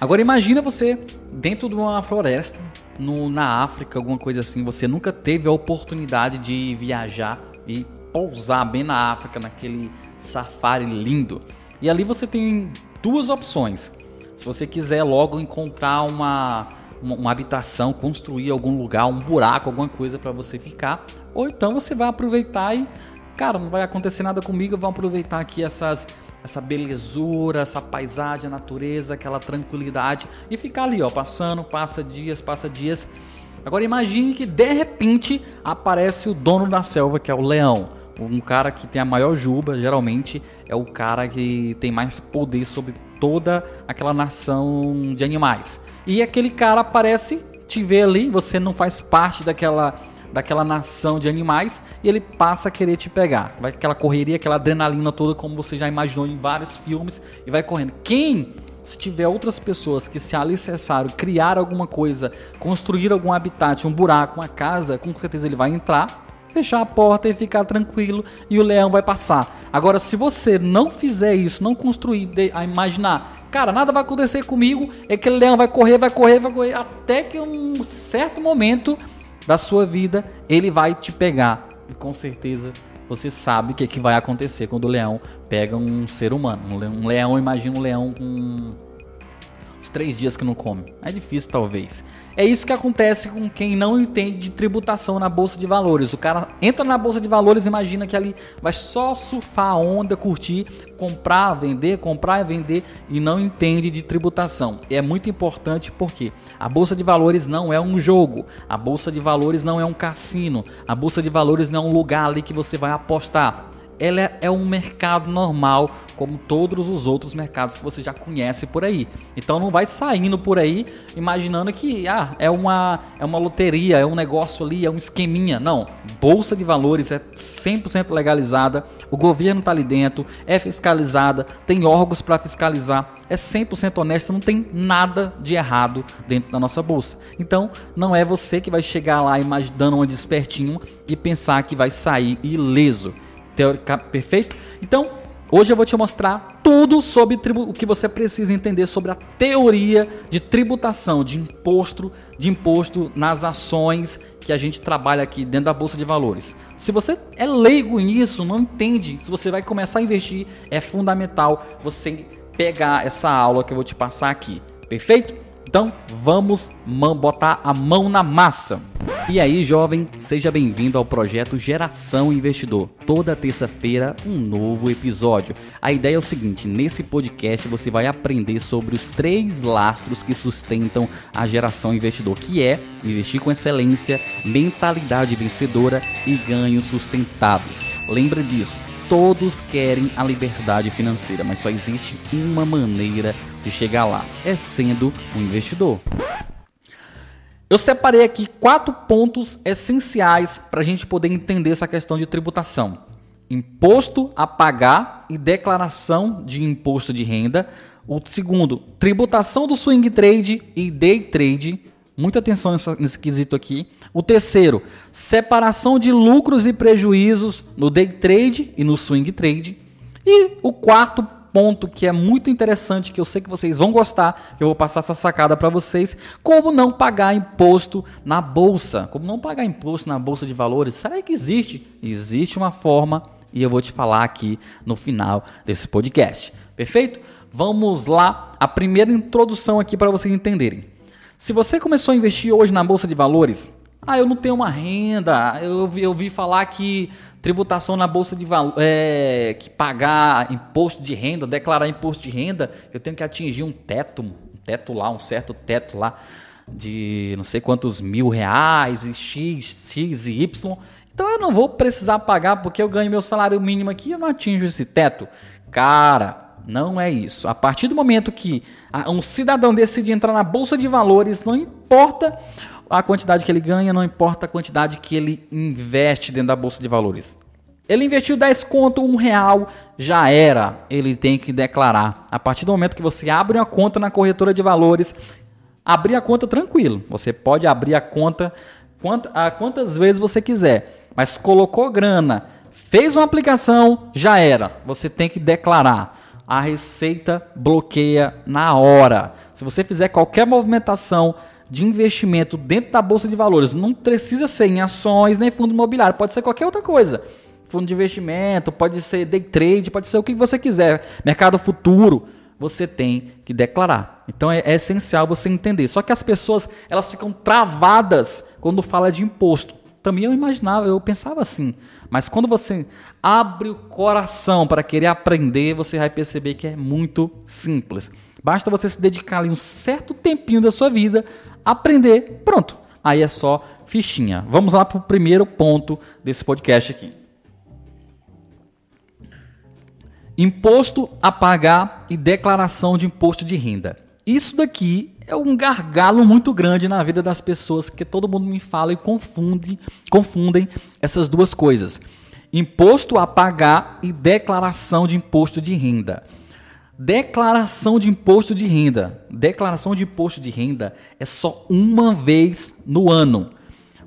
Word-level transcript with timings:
Agora 0.00 0.20
imagina 0.20 0.62
você 0.62 0.96
dentro 1.32 1.68
de 1.68 1.74
uma 1.74 2.00
floresta, 2.04 2.60
no, 3.00 3.28
na 3.28 3.64
África, 3.64 3.98
alguma 3.98 4.16
coisa 4.16 4.40
assim, 4.40 4.62
você 4.62 4.86
nunca 4.86 5.12
teve 5.12 5.48
a 5.48 5.50
oportunidade 5.50 6.38
de 6.38 6.76
viajar 6.76 7.40
e 7.66 7.84
pousar 8.12 8.64
bem 8.64 8.84
na 8.84 9.12
África, 9.12 9.40
naquele 9.40 9.90
safari 10.20 10.84
lindo. 10.84 11.40
E 11.82 11.90
ali 11.90 12.04
você 12.04 12.28
tem 12.28 12.72
duas 13.02 13.28
opções. 13.28 13.90
Se 14.36 14.44
você 14.44 14.68
quiser 14.68 15.02
logo 15.02 15.40
encontrar 15.40 16.02
uma, 16.02 16.68
uma, 17.02 17.14
uma 17.16 17.30
habitação, 17.32 17.92
construir 17.92 18.50
algum 18.50 18.78
lugar, 18.78 19.06
um 19.06 19.18
buraco, 19.18 19.68
alguma 19.68 19.88
coisa 19.88 20.16
para 20.16 20.30
você 20.30 20.60
ficar, 20.60 21.04
ou 21.34 21.48
então 21.48 21.74
você 21.74 21.92
vai 21.92 22.08
aproveitar 22.08 22.72
e, 22.72 22.86
cara, 23.36 23.58
não 23.58 23.68
vai 23.68 23.82
acontecer 23.82 24.22
nada 24.22 24.40
comigo, 24.40 24.76
vamos 24.76 24.96
aproveitar 24.96 25.40
aqui 25.40 25.64
essas 25.64 26.06
essa 26.42 26.60
belezura, 26.60 27.60
essa 27.60 27.80
paisagem, 27.80 28.46
a 28.46 28.50
natureza, 28.50 29.14
aquela 29.14 29.38
tranquilidade 29.38 30.28
e 30.50 30.56
ficar 30.56 30.84
ali, 30.84 31.02
ó, 31.02 31.10
passando, 31.10 31.64
passa 31.64 32.02
dias, 32.02 32.40
passa 32.40 32.68
dias. 32.68 33.08
Agora 33.64 33.84
imagine 33.84 34.34
que 34.34 34.46
de 34.46 34.72
repente 34.72 35.42
aparece 35.64 36.28
o 36.28 36.34
dono 36.34 36.68
da 36.68 36.82
selva, 36.82 37.18
que 37.18 37.30
é 37.30 37.34
o 37.34 37.40
leão. 37.40 37.90
Um 38.18 38.40
cara 38.40 38.70
que 38.70 38.86
tem 38.86 39.00
a 39.00 39.04
maior 39.04 39.36
juba, 39.36 39.78
geralmente 39.78 40.42
é 40.68 40.74
o 40.74 40.84
cara 40.84 41.28
que 41.28 41.76
tem 41.78 41.92
mais 41.92 42.18
poder 42.18 42.64
sobre 42.64 42.94
toda 43.20 43.64
aquela 43.86 44.12
nação 44.12 45.14
de 45.14 45.22
animais. 45.22 45.80
E 46.06 46.22
aquele 46.22 46.50
cara 46.50 46.80
aparece, 46.80 47.44
te 47.68 47.82
vê 47.82 48.02
ali, 48.02 48.28
você 48.28 48.58
não 48.58 48.72
faz 48.72 49.00
parte 49.00 49.44
daquela 49.44 49.94
daquela 50.32 50.64
nação 50.64 51.18
de 51.18 51.28
animais 51.28 51.80
e 52.02 52.08
ele 52.08 52.20
passa 52.20 52.68
a 52.68 52.70
querer 52.70 52.96
te 52.96 53.08
pegar. 53.08 53.54
Vai 53.60 53.70
aquela 53.70 53.94
correria, 53.94 54.36
aquela 54.36 54.56
adrenalina 54.56 55.12
toda 55.12 55.34
como 55.34 55.56
você 55.56 55.76
já 55.76 55.88
imaginou 55.88 56.26
em 56.26 56.36
vários 56.36 56.76
filmes 56.76 57.20
e 57.46 57.50
vai 57.50 57.62
correndo. 57.62 57.92
Quem 58.02 58.54
se 58.82 58.96
tiver 58.96 59.28
outras 59.28 59.58
pessoas 59.58 60.08
que 60.08 60.18
se 60.18 60.34
alicerçaram, 60.34 61.10
criar 61.10 61.58
alguma 61.58 61.86
coisa, 61.86 62.32
construir 62.58 63.12
algum 63.12 63.32
habitat, 63.32 63.86
um 63.86 63.92
buraco, 63.92 64.40
uma 64.40 64.48
casa, 64.48 64.96
com 64.96 65.14
certeza 65.14 65.46
ele 65.46 65.56
vai 65.56 65.70
entrar 65.70 66.28
fechar 66.48 66.80
a 66.80 66.86
porta 66.86 67.28
e 67.28 67.34
ficar 67.34 67.64
tranquilo 67.64 68.24
e 68.50 68.58
o 68.58 68.62
leão 68.62 68.90
vai 68.90 69.02
passar. 69.02 69.56
Agora, 69.72 69.98
se 69.98 70.16
você 70.16 70.58
não 70.58 70.90
fizer 70.90 71.34
isso, 71.34 71.62
não 71.62 71.74
construir, 71.74 72.30
a 72.52 72.64
imaginar, 72.64 73.46
cara, 73.50 73.70
nada 73.70 73.92
vai 73.92 74.02
acontecer 74.02 74.44
comigo, 74.44 74.90
é 75.08 75.16
que 75.16 75.28
o 75.28 75.34
leão 75.34 75.56
vai 75.56 75.68
correr, 75.68 75.98
vai 75.98 76.10
correr, 76.10 76.38
vai 76.38 76.52
correr, 76.52 76.74
até 76.74 77.22
que 77.22 77.38
um 77.38 77.82
certo 77.84 78.40
momento 78.40 78.98
da 79.48 79.56
sua 79.56 79.86
vida 79.86 80.22
ele 80.46 80.70
vai 80.70 80.94
te 80.94 81.10
pegar. 81.10 81.70
E 81.88 81.94
com 81.94 82.12
certeza 82.12 82.70
você 83.08 83.30
sabe 83.30 83.72
o 83.72 83.74
que, 83.74 83.84
é 83.84 83.86
que 83.86 83.98
vai 83.98 84.14
acontecer 84.14 84.66
quando 84.66 84.84
o 84.84 84.88
leão 84.88 85.18
pega 85.48 85.74
um 85.74 86.06
ser 86.06 86.34
humano. 86.34 86.62
Um 86.70 87.06
leão, 87.06 87.38
imagina 87.38 87.78
um 87.78 87.80
leão 87.80 88.12
com 88.12 88.74
uns 89.88 89.90
três 89.90 90.18
dias 90.18 90.36
que 90.36 90.44
não 90.44 90.54
come. 90.54 90.84
É 91.02 91.10
difícil, 91.10 91.50
talvez. 91.50 92.04
É 92.36 92.44
isso 92.44 92.66
que 92.66 92.72
acontece 92.72 93.28
com 93.28 93.48
quem 93.48 93.74
não 93.74 94.00
entende 94.00 94.38
de 94.38 94.50
tributação 94.50 95.18
na 95.18 95.28
bolsa 95.28 95.58
de 95.58 95.66
valores. 95.66 96.12
O 96.12 96.18
cara 96.18 96.48
entra 96.62 96.84
na 96.84 96.96
bolsa 96.96 97.20
de 97.20 97.26
valores, 97.26 97.66
imagina 97.66 98.06
que 98.06 98.16
ali 98.16 98.34
vai 98.62 98.72
só 98.72 99.14
surfar 99.14 99.72
a 99.72 99.76
onda, 99.76 100.16
curtir, 100.16 100.64
comprar, 100.96 101.54
vender, 101.54 101.98
comprar 101.98 102.40
e 102.40 102.44
vender 102.44 102.84
e 103.08 103.18
não 103.18 103.40
entende 103.40 103.90
de 103.90 104.02
tributação. 104.02 104.80
E 104.88 104.94
é 104.94 105.02
muito 105.02 105.28
importante 105.28 105.90
porque 105.90 106.30
a 106.60 106.68
bolsa 106.68 106.94
de 106.94 107.02
valores 107.02 107.46
não 107.46 107.72
é 107.72 107.80
um 107.80 107.98
jogo, 107.98 108.46
a 108.68 108.76
bolsa 108.76 109.10
de 109.10 109.18
valores 109.18 109.64
não 109.64 109.80
é 109.80 109.84
um 109.84 109.94
cassino, 109.94 110.64
a 110.86 110.94
bolsa 110.94 111.20
de 111.20 111.28
valores 111.28 111.70
não 111.70 111.86
é 111.86 111.88
um 111.88 111.92
lugar 111.92 112.26
ali 112.26 112.42
que 112.42 112.52
você 112.52 112.76
vai 112.76 112.92
apostar 112.92 113.68
ela 113.98 114.30
é 114.40 114.50
um 114.50 114.64
mercado 114.64 115.30
normal, 115.30 115.90
como 116.18 116.36
todos 116.36 116.88
os 116.88 117.06
outros 117.06 117.32
mercados 117.32 117.76
que 117.76 117.84
você 117.84 118.02
já 118.02 118.12
conhece 118.12 118.66
por 118.66 118.84
aí. 118.84 119.06
Então 119.36 119.60
não 119.60 119.70
vai 119.70 119.86
saindo 119.86 120.36
por 120.36 120.58
aí 120.58 120.84
imaginando 121.16 121.72
que 121.72 122.08
ah, 122.08 122.34
é, 122.40 122.50
uma, 122.50 122.98
é 123.20 123.24
uma 123.24 123.38
loteria, 123.38 123.98
é 123.98 124.04
um 124.04 124.16
negócio 124.16 124.66
ali, 124.66 124.84
é 124.84 124.90
um 124.90 124.96
esqueminha. 124.96 125.60
Não. 125.60 125.86
Bolsa 126.20 126.56
de 126.56 126.64
valores 126.64 127.12
é 127.12 127.20
100% 127.20 128.10
legalizada, 128.10 128.84
o 129.12 129.16
governo 129.16 129.60
está 129.60 129.70
ali 129.70 129.84
dentro, 129.84 130.26
é 130.44 130.58
fiscalizada, 130.58 131.46
tem 131.64 131.84
órgãos 131.84 132.20
para 132.20 132.36
fiscalizar, 132.36 133.14
é 133.30 133.36
100% 133.36 133.98
honesta, 133.98 134.32
não 134.32 134.40
tem 134.40 134.66
nada 134.72 135.32
de 135.40 135.54
errado 135.54 136.04
dentro 136.26 136.50
da 136.50 136.58
nossa 136.58 136.82
bolsa. 136.82 137.16
Então 137.38 137.70
não 137.94 138.16
é 138.16 138.24
você 138.24 138.60
que 138.60 138.72
vai 138.72 138.82
chegar 138.82 139.22
lá 139.22 139.38
imaginando 139.38 139.94
uma 139.94 140.06
despertinho 140.06 140.80
e 141.06 141.14
pensar 141.14 141.62
que 141.62 141.76
vai 141.76 141.90
sair 141.90 142.36
ileso 142.42 143.14
teórica 143.54 143.96
perfeito? 143.96 144.56
Então, 144.82 145.10
hoje 145.50 145.72
eu 145.72 145.76
vou 145.76 145.84
te 145.84 145.96
mostrar 145.96 146.60
tudo 146.62 147.00
sobre 147.00 147.36
o 147.36 147.72
que 147.72 147.86
você 147.86 148.08
precisa 148.08 148.52
entender 148.52 148.86
sobre 148.86 149.10
a 149.10 149.14
teoria 149.14 150.08
de 150.30 150.40
tributação, 150.40 151.24
de 151.24 151.36
imposto, 151.36 152.10
de 152.38 152.48
imposto 152.48 153.10
nas 153.14 153.44
ações 153.44 154.20
que 154.40 154.52
a 154.52 154.56
gente 154.56 154.80
trabalha 154.80 155.22
aqui 155.22 155.44
dentro 155.44 155.66
da 155.66 155.74
bolsa 155.74 155.96
de 155.96 156.04
valores. 156.04 156.54
Se 156.76 156.92
você 156.92 157.18
é 157.36 157.46
leigo 157.46 157.98
nisso, 157.98 158.44
não 158.44 158.60
entende, 158.60 159.18
se 159.20 159.30
você 159.30 159.50
vai 159.50 159.62
começar 159.62 159.98
a 159.98 160.02
investir, 160.02 160.46
é 160.70 160.80
fundamental 160.80 161.66
você 161.82 162.26
pegar 162.56 163.06
essa 163.06 163.30
aula 163.30 163.62
que 163.62 163.72
eu 163.72 163.76
vou 163.76 163.84
te 163.84 163.94
passar 163.94 164.30
aqui. 164.30 164.60
Perfeito? 164.88 165.47
Então 165.68 165.92
vamos 166.22 166.70
botar 167.20 167.60
a 167.62 167.74
mão 167.74 168.08
na 168.08 168.22
massa. 168.22 168.80
E 169.28 169.38
aí, 169.38 169.62
jovem, 169.62 170.08
seja 170.16 170.50
bem-vindo 170.50 170.96
ao 170.96 171.04
projeto 171.04 171.58
Geração 171.58 172.32
Investidor. 172.32 172.88
Toda 173.04 173.36
terça-feira, 173.36 174.16
um 174.24 174.38
novo 174.38 174.90
episódio. 174.90 175.54
A 175.82 175.92
ideia 175.92 176.14
é 176.14 176.18
o 176.18 176.22
seguinte: 176.22 176.66
nesse 176.66 177.02
podcast 177.02 177.68
você 177.68 177.90
vai 177.90 178.06
aprender 178.06 178.60
sobre 178.60 178.94
os 178.94 179.04
três 179.04 179.60
lastros 179.60 180.22
que 180.22 180.32
sustentam 180.32 181.06
a 181.36 181.46
geração 181.46 181.92
investidor, 181.94 182.38
que 182.38 182.62
é 182.62 182.80
investir 183.04 183.38
com 183.38 183.52
excelência, 183.52 184.18
mentalidade 184.46 185.36
vencedora 185.36 186.00
e 186.26 186.34
ganhos 186.34 186.86
sustentáveis. 186.86 187.84
Lembra 188.08 188.42
disso? 188.42 188.78
Todos 189.06 189.62
querem 189.70 190.10
a 190.16 190.24
liberdade 190.24 190.90
financeira, 190.90 191.42
mas 191.42 191.58
só 191.60 191.70
existe 191.70 192.14
uma 192.30 192.66
maneira 192.66 193.34
chegar 193.70 194.04
lá, 194.04 194.24
é 194.44 194.56
sendo 194.56 195.12
um 195.36 195.40
investidor. 195.40 196.00
Eu 197.70 197.76
separei 197.76 198.24
aqui 198.24 198.48
quatro 198.58 198.94
pontos 199.06 199.58
essenciais 199.62 200.58
para 200.70 200.80
a 200.80 200.84
gente 200.84 201.06
poder 201.06 201.30
entender 201.30 201.70
essa 201.70 201.86
questão 201.86 202.16
de 202.16 202.24
tributação: 202.24 202.98
imposto 203.50 204.32
a 204.34 204.46
pagar 204.46 205.26
e 205.28 205.36
declaração 205.36 206.42
de 206.44 206.62
imposto 206.62 207.12
de 207.12 207.22
renda. 207.22 207.68
O 208.06 208.20
segundo, 208.24 208.78
tributação 208.98 209.66
do 209.66 209.76
swing 209.76 210.08
trade 210.08 210.62
e 210.74 210.90
day 210.90 211.20
trade. 211.20 211.78
Muita 212.16 212.38
atenção 212.38 212.74
nesse 212.98 213.18
quesito 213.18 213.54
aqui. 213.54 213.86
O 214.14 214.22
terceiro, 214.22 214.82
separação 215.12 215.98
de 215.98 216.10
lucros 216.10 216.66
e 216.66 216.72
prejuízos 216.72 217.62
no 217.76 217.90
day 217.90 218.08
trade 218.08 218.72
e 218.78 218.82
no 218.82 218.96
swing 218.96 219.30
trade. 219.30 219.78
E 220.26 220.52
o 220.62 220.72
quarto 220.72 221.24
ponto 221.52 221.88
que 221.88 222.06
é 222.06 222.12
muito 222.12 222.50
interessante, 222.50 223.12
que 223.12 223.20
eu 223.20 223.24
sei 223.24 223.40
que 223.40 223.50
vocês 223.50 223.78
vão 223.78 223.92
gostar, 223.92 224.54
que 224.56 224.62
eu 224.62 224.68
vou 224.68 224.74
passar 224.74 225.00
essa 225.00 225.14
sacada 225.14 225.56
para 225.56 225.68
vocês, 225.68 226.16
como 226.42 226.70
não 226.70 226.92
pagar 226.92 227.34
imposto 227.34 228.04
na 228.24 228.40
bolsa. 228.40 229.08
Como 229.10 229.26
não 229.26 229.38
pagar 229.38 229.64
imposto 229.64 230.08
na 230.08 230.18
bolsa 230.18 230.46
de 230.46 230.52
valores? 230.52 230.94
Será 230.94 231.20
que 231.22 231.32
existe? 231.32 231.86
Existe 232.02 232.58
uma 232.58 232.70
forma 232.70 233.22
e 233.52 233.62
eu 233.62 233.70
vou 233.70 233.80
te 233.80 233.92
falar 233.92 234.24
aqui 234.24 234.58
no 234.84 234.96
final 234.96 235.44
desse 235.64 235.88
podcast. 235.88 236.52
Perfeito? 236.76 237.20
Vamos 237.52 238.06
lá, 238.06 238.52
a 238.60 238.68
primeira 238.68 239.12
introdução 239.12 239.80
aqui 239.80 239.96
para 239.96 240.10
vocês 240.10 240.32
entenderem. 240.32 240.84
Se 241.38 241.52
você 241.52 241.80
começou 241.80 242.12
a 242.12 242.16
investir 242.16 242.52
hoje 242.52 242.72
na 242.72 242.84
bolsa 242.84 243.06
de 243.06 243.14
valores, 243.14 243.70
ah, 244.10 244.18
eu 244.18 244.24
não 244.24 244.36
tenho 244.36 244.54
uma 244.54 244.70
renda, 244.70 245.58
eu 245.62 245.80
ouvi, 245.80 246.02
eu 246.02 246.08
ouvi 246.08 246.30
falar 246.30 246.64
que 246.64 247.10
tributação 247.42 247.94
na 247.94 248.06
bolsa 248.06 248.34
de 248.34 248.42
valores, 248.42 248.78
é, 248.78 249.54
que 249.60 249.68
pagar 249.68 250.50
imposto 250.50 251.02
de 251.02 251.14
renda, 251.14 251.46
declarar 251.46 251.86
imposto 251.86 252.22
de 252.22 252.30
renda, 252.30 252.72
eu 252.90 252.98
tenho 252.98 253.14
que 253.14 253.22
atingir 253.22 253.62
um 253.62 253.70
teto, 253.70 254.22
um 254.22 254.32
teto 254.64 254.94
lá, 254.94 255.10
um 255.10 255.18
certo 255.18 255.52
teto 255.52 255.98
lá 255.98 256.18
de 256.66 257.34
não 257.36 257.44
sei 257.44 257.60
quantos 257.60 258.00
mil 258.00 258.30
reais, 258.30 259.04
e 259.04 259.12
X, 259.12 259.92
X 259.92 260.26
e 260.26 260.42
Y. 260.42 260.76
Então 261.12 261.28
eu 261.28 261.38
não 261.38 261.52
vou 261.52 261.68
precisar 261.68 262.18
pagar 262.20 262.62
porque 262.62 262.82
eu 262.82 262.88
ganho 262.88 263.10
meu 263.10 263.20
salário 263.20 263.60
mínimo 263.60 263.90
aqui 263.90 264.08
e 264.08 264.12
eu 264.12 264.18
não 264.18 264.28
atinjo 264.28 264.64
esse 264.64 264.86
teto. 264.86 265.28
Cara, 265.70 266.54
não 266.66 267.00
é 267.00 267.10
isso. 267.10 267.46
A 267.46 267.54
partir 267.54 267.88
do 267.88 267.94
momento 267.94 268.32
que 268.32 268.62
um 269.06 269.20
cidadão 269.20 269.74
decide 269.74 270.12
entrar 270.12 270.32
na 270.32 270.42
bolsa 270.42 270.78
de 270.78 270.88
valores, 270.88 271.44
não 271.44 271.56
importa 271.56 272.38
a 272.88 273.02
quantidade 273.02 273.44
que 273.44 273.52
ele 273.52 273.60
ganha, 273.60 273.92
não 273.92 274.04
importa 274.04 274.46
a 274.46 274.48
quantidade 274.48 274.98
que 274.98 275.16
ele 275.16 275.46
investe 275.52 276.32
dentro 276.32 276.48
da 276.48 276.56
bolsa 276.56 276.80
de 276.80 276.88
valores. 276.88 277.36
Ele 277.88 278.04
investiu 278.04 278.36
10 278.36 278.64
conto, 278.64 279.02
um 279.02 279.16
real, 279.16 279.68
já 279.96 280.28
era. 280.30 280.84
Ele 280.90 281.16
tem 281.16 281.38
que 281.38 281.52
declarar. 281.52 282.26
A 282.30 282.38
partir 282.38 282.66
do 282.66 282.72
momento 282.72 282.94
que 282.94 283.02
você 283.02 283.30
abre 283.30 283.58
uma 283.58 283.64
conta 283.64 283.98
na 283.98 284.10
corretora 284.10 284.52
de 284.52 284.60
valores, 284.60 285.14
abrir 285.84 286.14
a 286.14 286.20
conta 286.20 286.46
tranquilo. 286.46 287.02
Você 287.08 287.32
pode 287.32 287.66
abrir 287.66 287.94
a 287.94 288.00
conta 288.00 288.52
quantas 289.58 289.96
vezes 289.96 290.18
você 290.18 290.42
quiser, 290.42 291.08
mas 291.16 291.38
colocou 291.38 291.90
grana, 291.90 292.46
fez 292.70 293.16
uma 293.16 293.24
aplicação, 293.24 294.10
já 294.12 294.38
era. 294.38 294.72
Você 294.84 295.08
tem 295.08 295.28
que 295.28 295.40
declarar. 295.40 296.18
a 296.46 296.60
Receita 296.60 297.46
bloqueia 297.54 298.34
na 298.46 298.74
hora. 298.74 299.34
Se 299.52 299.64
você 299.64 299.84
fizer 299.84 300.08
qualquer 300.08 300.46
movimentação 300.46 301.34
de 301.70 301.84
investimento 301.84 302.56
dentro 302.56 302.92
da 302.92 303.02
bolsa 303.02 303.28
de 303.28 303.36
valores, 303.36 303.74
não 303.74 303.92
precisa 303.92 304.48
ser 304.48 304.66
em 304.66 304.80
ações 304.80 305.38
nem 305.38 305.50
fundo 305.50 305.72
imobiliário, 305.72 306.14
pode 306.14 306.32
ser 306.32 306.42
qualquer 306.42 306.66
outra 306.66 306.82
coisa. 306.82 307.22
Fundo 307.68 307.86
de 307.86 307.94
investimento, 307.94 308.72
pode 308.72 309.00
ser 309.02 309.26
day 309.26 309.40
trade, 309.40 309.90
pode 309.90 310.08
ser 310.08 310.16
o 310.16 310.22
que 310.22 310.34
você 310.34 310.58
quiser, 310.58 311.04
mercado 311.24 311.58
futuro, 311.58 312.26
você 312.58 312.86
tem 312.86 313.32
que 313.44 313.54
declarar. 313.54 314.24
Então 314.28 314.50
é, 314.50 314.60
é 314.60 314.74
essencial 314.74 315.26
você 315.26 315.48
entender. 315.48 315.86
Só 315.88 316.02
que 316.02 316.12
as 316.12 316.22
pessoas 316.22 316.68
elas 316.88 317.10
ficam 317.10 317.32
travadas 317.32 318.44
quando 318.60 318.82
fala 318.82 319.12
de 319.12 319.22
imposto. 319.22 319.74
Também 320.02 320.24
eu 320.24 320.32
imaginava, 320.32 320.86
eu 320.86 321.00
pensava 321.00 321.42
assim. 321.42 321.74
Mas 322.08 322.28
quando 322.28 322.48
você 322.48 322.86
abre 323.22 323.68
o 323.68 323.74
coração 323.74 324.66
para 324.66 324.82
querer 324.82 325.06
aprender, 325.06 325.74
você 325.74 325.98
vai 325.98 326.08
perceber 326.08 326.54
que 326.54 326.66
é 326.66 326.76
muito 326.76 327.30
simples. 327.44 328.10
Basta 328.42 328.70
você 328.70 328.88
se 328.88 329.00
dedicar 329.00 329.38
ali 329.38 329.50
um 329.50 329.56
certo 329.56 330.14
tempinho 330.14 330.60
da 330.60 330.70
sua 330.70 330.88
vida, 330.88 331.24
aprender, 331.64 332.42
pronto. 332.44 332.78
Aí 333.02 333.22
é 333.22 333.28
só 333.28 333.64
fichinha. 333.86 334.46
Vamos 334.48 334.74
lá 334.74 334.84
para 334.84 334.98
o 334.98 335.02
primeiro 335.02 335.46
ponto 335.46 335.98
desse 336.22 336.44
podcast 336.44 336.92
aqui. 336.92 337.12
Imposto 340.36 341.10
a 341.20 341.32
pagar 341.32 342.06
e 342.08 342.16
declaração 342.16 342.96
de 342.96 343.06
imposto 343.06 343.44
de 343.44 343.56
renda. 343.56 343.96
Isso 344.24 344.56
daqui 344.56 345.16
é 345.26 345.34
um 345.34 345.56
gargalo 345.56 346.24
muito 346.24 346.54
grande 346.54 346.88
na 346.88 347.02
vida 347.02 347.22
das 347.22 347.40
pessoas, 347.40 347.90
que 347.90 348.04
todo 348.04 348.28
mundo 348.28 348.46
me 348.46 348.60
fala 348.60 348.92
e 348.92 348.96
confunde, 348.96 349.78
confundem 350.10 350.68
essas 351.02 351.28
duas 351.28 351.54
coisas. 351.54 352.00
Imposto 352.52 353.18
a 353.18 353.26
pagar 353.26 353.98
e 354.02 354.12
declaração 354.12 355.06
de 355.06 355.16
imposto 355.16 355.60
de 355.60 355.74
renda. 355.74 356.22
Declaração 356.98 357.98
de 357.98 358.08
imposto 358.08 358.54
de 358.54 358.66
renda. 358.66 359.22
Declaração 359.30 359.94
de 359.94 360.02
imposto 360.02 360.40
de 360.40 360.50
renda 360.50 360.94
é 361.18 361.24
só 361.24 361.64
uma 361.70 362.14
vez 362.14 362.74
no 362.84 363.10
ano. 363.10 363.50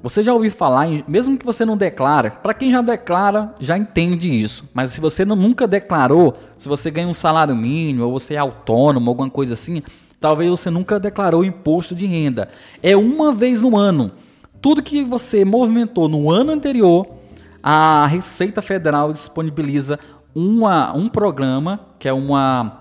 Você 0.03 0.23
já 0.23 0.33
ouviu 0.33 0.51
falar, 0.51 0.87
mesmo 1.07 1.37
que 1.37 1.45
você 1.45 1.63
não 1.63 1.77
declara, 1.77 2.31
para 2.31 2.55
quem 2.55 2.71
já 2.71 2.81
declara, 2.81 3.53
já 3.59 3.77
entende 3.77 4.29
isso. 4.29 4.67
Mas 4.73 4.91
se 4.91 4.99
você 4.99 5.23
não, 5.23 5.35
nunca 5.35 5.67
declarou, 5.67 6.35
se 6.57 6.67
você 6.67 6.89
ganha 6.89 7.07
um 7.07 7.13
salário 7.13 7.55
mínimo, 7.55 8.05
ou 8.05 8.19
você 8.19 8.33
é 8.33 8.37
autônomo, 8.37 9.09
alguma 9.09 9.29
coisa 9.29 9.53
assim, 9.53 9.83
Talvez 10.21 10.51
você 10.51 10.69
nunca 10.69 10.99
declarou 10.99 11.43
imposto 11.43 11.95
de 11.95 12.05
renda. 12.05 12.47
É 12.83 12.95
uma 12.95 13.33
vez 13.33 13.63
no 13.63 13.75
ano. 13.75 14.11
Tudo 14.61 14.83
que 14.83 15.03
você 15.03 15.43
movimentou 15.43 16.07
no 16.07 16.29
ano 16.29 16.51
anterior, 16.51 17.07
a 17.63 18.05
Receita 18.05 18.61
Federal 18.61 19.11
disponibiliza 19.11 19.99
uma, 20.35 20.95
um 20.95 21.09
programa, 21.09 21.79
que 21.97 22.07
é 22.07 22.13
uma, 22.13 22.80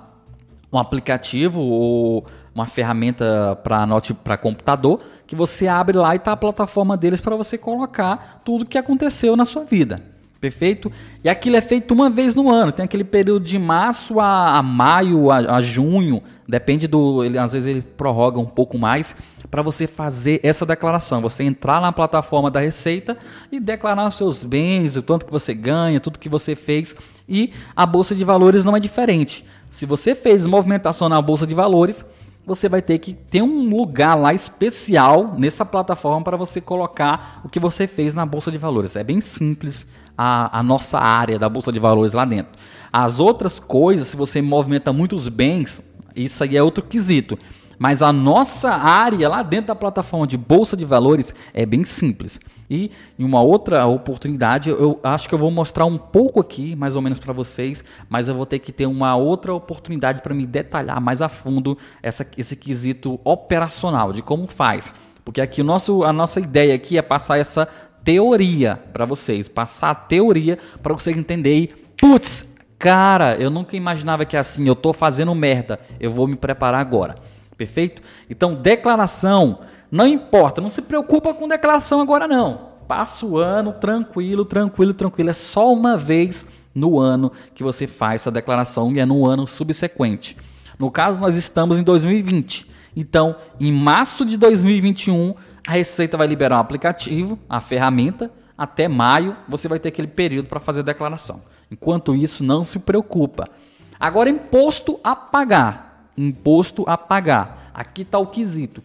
um 0.73 0.79
aplicativo 0.79 1.61
ou 1.61 2.27
uma 2.55 2.67
ferramenta 2.67 3.57
para 3.63 4.37
computador, 4.37 5.01
que 5.27 5.37
você 5.37 5.69
abre 5.69 5.97
lá 5.97 6.15
e 6.15 6.17
está 6.17 6.33
a 6.33 6.37
plataforma 6.37 6.97
deles 6.97 7.21
para 7.21 7.37
você 7.37 7.57
colocar 7.57 8.43
tudo 8.45 8.67
que 8.67 8.77
aconteceu 8.77 9.37
na 9.37 9.45
sua 9.45 9.65
vida. 9.65 10.03
Perfeito? 10.41 10.91
E 11.23 11.29
aquilo 11.29 11.57
é 11.57 11.61
feito 11.61 11.93
uma 11.93 12.09
vez 12.09 12.35
no 12.35 12.51
ano. 12.51 12.73
Tem 12.73 12.85
aquele 12.85 13.05
período 13.05 13.45
de 13.45 13.59
março 13.59 14.19
a, 14.19 14.57
a 14.57 14.63
maio, 14.63 15.31
a, 15.31 15.57
a, 15.57 15.61
junho. 15.61 16.23
Depende 16.49 16.89
do. 16.89 17.23
Ele, 17.23 17.37
às 17.37 17.53
vezes 17.53 17.69
ele 17.69 17.83
prorroga 17.83 18.41
um 18.41 18.47
pouco 18.47 18.79
mais 18.79 19.15
para 19.51 19.63
você 19.63 19.87
fazer 19.87 20.41
essa 20.43 20.65
declaração. 20.65 21.21
Você 21.23 21.43
entrar 21.43 21.81
na 21.81 21.93
plataforma 21.93 22.51
da 22.51 22.61
Receita 22.61 23.19
e 23.51 23.59
declarar 23.59 24.07
os 24.07 24.15
seus 24.15 24.45
bens, 24.45 24.97
o 24.97 25.03
tanto 25.03 25.27
que 25.27 25.33
você 25.33 25.53
ganha, 25.53 26.01
tudo 26.01 26.19
que 26.19 26.29
você 26.29 26.55
fez. 26.55 26.95
E 27.29 27.53
a 27.75 27.85
Bolsa 27.85 28.15
de 28.15 28.25
Valores 28.25 28.65
não 28.65 28.77
é 28.77 28.81
diferente. 28.81 29.45
Se 29.69 29.87
você 29.87 30.15
fez 30.15 30.47
movimentação 30.47 31.09
na 31.09 31.21
Bolsa 31.21 31.47
de 31.47 31.55
Valores, 31.55 32.05
você 32.47 32.69
vai 32.69 32.81
ter 32.81 32.99
que 32.99 33.13
ter 33.13 33.43
um 33.43 33.69
lugar 33.69 34.15
lá 34.15 34.33
especial 34.33 35.35
nessa 35.37 35.65
plataforma 35.65 36.23
para 36.23 36.37
você 36.37 36.61
colocar 36.61 37.41
o 37.45 37.49
que 37.49 37.61
você 37.61 37.87
fez 37.87 38.15
na 38.15 38.25
Bolsa 38.25 38.51
de 38.51 38.59
Valores. 38.59 38.97
É 38.97 39.05
bem 39.05 39.21
simples 39.21 39.87
a, 40.17 40.59
a 40.59 40.63
nossa 40.63 40.99
área 40.99 41.39
da 41.39 41.49
Bolsa 41.49 41.73
de 41.73 41.79
Valores 41.79 42.13
lá 42.13 42.25
dentro. 42.25 42.53
As 42.93 43.21
outras 43.21 43.61
coisas, 43.61 44.09
se 44.09 44.17
você 44.17 44.43
movimenta 44.43 44.93
muitos 44.93 45.29
bens, 45.29 45.83
isso 46.17 46.43
aí 46.43 46.57
é 46.57 46.63
outro 46.63 46.83
quesito. 46.83 47.39
Mas 47.81 48.03
a 48.03 48.13
nossa 48.13 48.73
área 48.73 49.27
lá 49.27 49.43
dentro 49.43 49.69
da 49.69 49.75
plataforma 49.75 50.27
de 50.27 50.37
Bolsa 50.37 50.77
de 50.77 50.85
Valores 50.85 51.35
é 51.55 51.65
bem 51.65 51.83
simples. 51.83 52.39
E 52.69 52.91
em 53.19 53.25
uma 53.25 53.41
outra 53.41 53.87
oportunidade, 53.87 54.69
eu 54.69 55.01
acho 55.03 55.27
que 55.27 55.35
eu 55.35 55.39
vou 55.39 55.51
mostrar 55.51 55.87
um 55.87 55.97
pouco 55.97 56.39
aqui, 56.39 56.77
mais 56.77 56.95
ou 56.95 57.01
menos 57.01 57.19
para 57.19 57.33
vocês, 57.33 57.83
mas 58.07 58.29
eu 58.29 58.35
vou 58.35 58.45
ter 58.45 58.59
que 58.59 58.71
ter 58.71 58.85
uma 58.85 59.17
outra 59.17 59.55
oportunidade 59.55 60.21
para 60.21 60.35
me 60.35 60.47
detalhar 60.47 61.01
mais 61.01 61.23
a 61.23 61.29
fundo 61.31 61.79
essa, 62.03 62.27
esse 62.37 62.55
quesito 62.55 63.19
operacional, 63.25 64.13
de 64.13 64.21
como 64.21 64.47
faz. 64.47 64.93
Porque 65.25 65.41
aqui 65.41 65.63
nosso, 65.63 66.05
a 66.05 66.13
nossa 66.13 66.39
ideia 66.39 66.75
aqui 66.75 66.99
é 66.99 67.03
passar 67.03 67.39
essa 67.39 67.67
teoria 68.05 68.77
para 68.93 69.07
vocês, 69.07 69.49
passar 69.49 69.89
a 69.89 69.95
teoria 69.95 70.59
para 70.83 70.93
vocês 70.93 71.17
entenderem. 71.17 71.71
Putz, 71.99 72.55
cara, 72.79 73.37
eu 73.37 73.49
nunca 73.49 73.75
imaginava 73.75 74.27
que 74.27 74.37
é 74.37 74.39
assim, 74.39 74.69
eu 74.69 74.77
tô 74.77 74.93
fazendo 74.93 75.35
merda, 75.35 75.81
eu 75.99 76.13
vou 76.13 76.29
me 76.29 76.37
preparar 76.37 76.83
agora. 76.83 77.30
Perfeito? 77.61 78.01
Então, 78.31 78.55
declaração, 78.55 79.59
não 79.91 80.07
importa, 80.07 80.63
não 80.63 80.71
se 80.71 80.81
preocupa 80.81 81.35
com 81.35 81.47
declaração 81.47 82.01
agora 82.01 82.27
não. 82.27 82.71
Passa 82.89 83.27
o 83.27 83.37
ano 83.37 83.75
tranquilo, 83.75 84.47
tranquilo, 84.47 84.95
tranquilo. 84.95 85.29
É 85.29 85.35
só 85.35 85.71
uma 85.71 85.95
vez 85.95 86.47
no 86.75 86.99
ano 86.99 87.31
que 87.55 87.63
você 87.63 87.87
faz 87.87 88.23
essa 88.23 88.31
declaração 88.31 88.91
e 88.93 88.99
é 88.99 89.05
no 89.05 89.27
ano 89.27 89.47
subsequente. 89.47 90.39
No 90.79 90.91
caso, 90.91 91.21
nós 91.21 91.37
estamos 91.37 91.79
em 91.79 91.83
2020. 91.83 92.67
Então, 92.97 93.37
em 93.61 93.71
março 93.71 94.25
de 94.25 94.39
2021, 94.39 95.35
a 95.69 95.73
Receita 95.73 96.17
vai 96.17 96.27
liberar 96.27 96.57
um 96.57 96.61
aplicativo, 96.61 97.39
a 97.47 97.61
ferramenta. 97.61 98.33
Até 98.57 98.89
maio 98.89 99.37
você 99.47 99.69
vai 99.69 99.79
ter 99.79 99.91
aquele 99.91 100.09
período 100.09 100.49
para 100.49 100.61
fazer 100.61 100.81
a 100.81 100.85
declaração. 100.85 101.43
Enquanto 101.71 102.15
isso, 102.15 102.43
não 102.43 102.65
se 102.65 102.79
preocupa. 102.79 103.51
Agora, 103.99 104.31
imposto 104.31 104.99
a 105.05 105.15
pagar. 105.15 105.90
Imposto 106.23 106.85
a 106.87 106.99
pagar. 106.99 107.71
Aqui 107.73 108.03
está 108.03 108.19
o 108.19 108.27
quesito. 108.27 108.83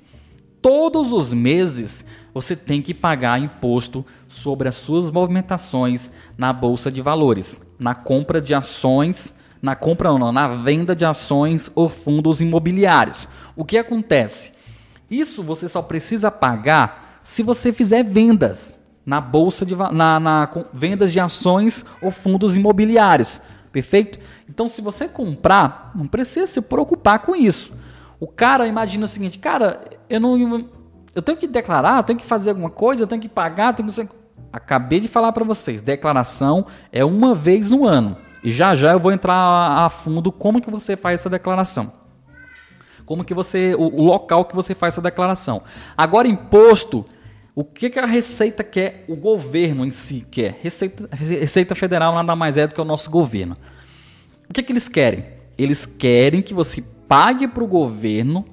Todos 0.62 1.12
os 1.12 1.32
meses 1.32 2.06
você 2.34 2.56
tem 2.56 2.82
que 2.82 2.94
pagar 2.94 3.40
imposto 3.40 4.06
sobre 4.28 4.68
as 4.68 4.76
suas 4.76 5.12
movimentações 5.12 6.10
na 6.38 6.52
bolsa 6.52 6.92
de 6.92 7.02
valores, 7.02 7.60
na 7.78 7.94
compra 7.94 8.42
de 8.42 8.54
ações, 8.54 9.34
na 9.62 9.76
compra 9.76 10.18
não, 10.18 10.32
na 10.32 10.48
venda 10.48 10.96
de 10.96 11.06
ações 11.06 11.72
ou 11.76 11.88
fundos 11.88 12.42
imobiliários. 12.42 13.28
O 13.56 13.64
que 13.64 13.78
acontece? 13.78 14.54
Isso 15.10 15.44
você 15.44 15.68
só 15.68 15.82
precisa 15.82 16.32
pagar 16.32 17.20
se 17.22 17.44
você 17.44 17.72
fizer 17.72 18.04
vendas 18.04 18.80
na 19.06 19.22
bolsa 19.22 19.66
de 19.66 19.76
na, 19.76 20.20
na 20.20 20.50
vendas 20.74 21.12
de 21.12 21.20
ações 21.20 21.86
ou 22.02 22.12
fundos 22.12 22.56
imobiliários. 22.56 23.40
Perfeito? 23.76 24.20
Então, 24.50 24.70
se 24.70 24.82
você 24.82 25.06
comprar, 25.06 25.92
não 25.94 26.08
precisa 26.08 26.48
se 26.48 26.62
preocupar 26.62 27.20
com 27.20 27.36
isso. 27.36 27.74
O 28.22 28.26
cara 28.26 28.66
imagina 28.70 29.04
o 29.04 29.08
seguinte, 29.08 29.38
cara, 29.38 29.84
eu 30.10 30.18
não 30.22 30.70
eu 31.14 31.22
tenho 31.22 31.38
que 31.38 31.46
declarar, 31.46 31.98
eu 31.98 32.04
tenho 32.04 32.18
que 32.18 32.26
fazer 32.26 32.52
alguma 32.52 32.70
coisa, 32.70 33.04
eu 33.04 33.08
tenho 33.08 33.22
que 33.22 33.28
pagar, 33.28 33.74
eu 33.74 33.74
tenho 33.74 34.08
que 34.08 34.16
Acabei 34.54 35.02
de 35.02 35.10
falar 35.10 35.34
para 35.34 35.44
vocês, 35.44 35.82
declaração 35.82 36.68
é 36.90 37.04
uma 37.04 37.36
vez 37.36 37.70
no 37.70 37.86
ano. 37.86 38.16
E 38.42 38.50
já 38.50 38.78
já 38.78 38.94
eu 38.94 39.00
vou 39.00 39.12
entrar 39.12 39.36
a 39.36 39.90
fundo 39.90 40.32
como 40.32 40.62
que 40.62 40.72
você 40.72 40.96
faz 40.96 41.20
essa 41.20 41.30
declaração 41.30 42.06
como 43.06 43.24
que 43.24 43.36
você, 43.36 43.76
o, 43.78 44.04
local 44.04 44.46
que 44.46 44.56
você 44.56 44.74
faz 44.74 44.96
essa 44.96 45.02
declaração. 45.02 45.62
Agora, 45.96 46.28
imposto, 46.28 47.06
o 47.56 47.64
que, 47.64 47.90
que 47.90 47.98
a 47.98 48.06
Receita 48.06 48.64
quer, 48.66 49.06
o 49.08 49.16
governo 49.16 49.86
em 49.86 49.92
si 49.92 50.28
quer? 50.30 50.60
Receita, 50.62 51.08
Receita 51.12 51.74
Federal 51.74 52.14
nada 52.14 52.36
mais 52.36 52.58
é 52.58 52.68
do 52.68 52.74
que 52.76 52.82
o 52.82 52.86
nosso 52.86 53.10
governo. 53.10 53.56
O 54.50 54.54
que, 54.54 54.62
que 54.62 54.74
eles 54.74 54.90
querem? 54.90 55.24
Eles 55.58 55.86
querem 55.86 56.42
que 56.42 56.54
você 56.54 56.84
pague 57.08 57.48
para 57.48 57.64
o 57.64 57.68
governo 57.68 58.46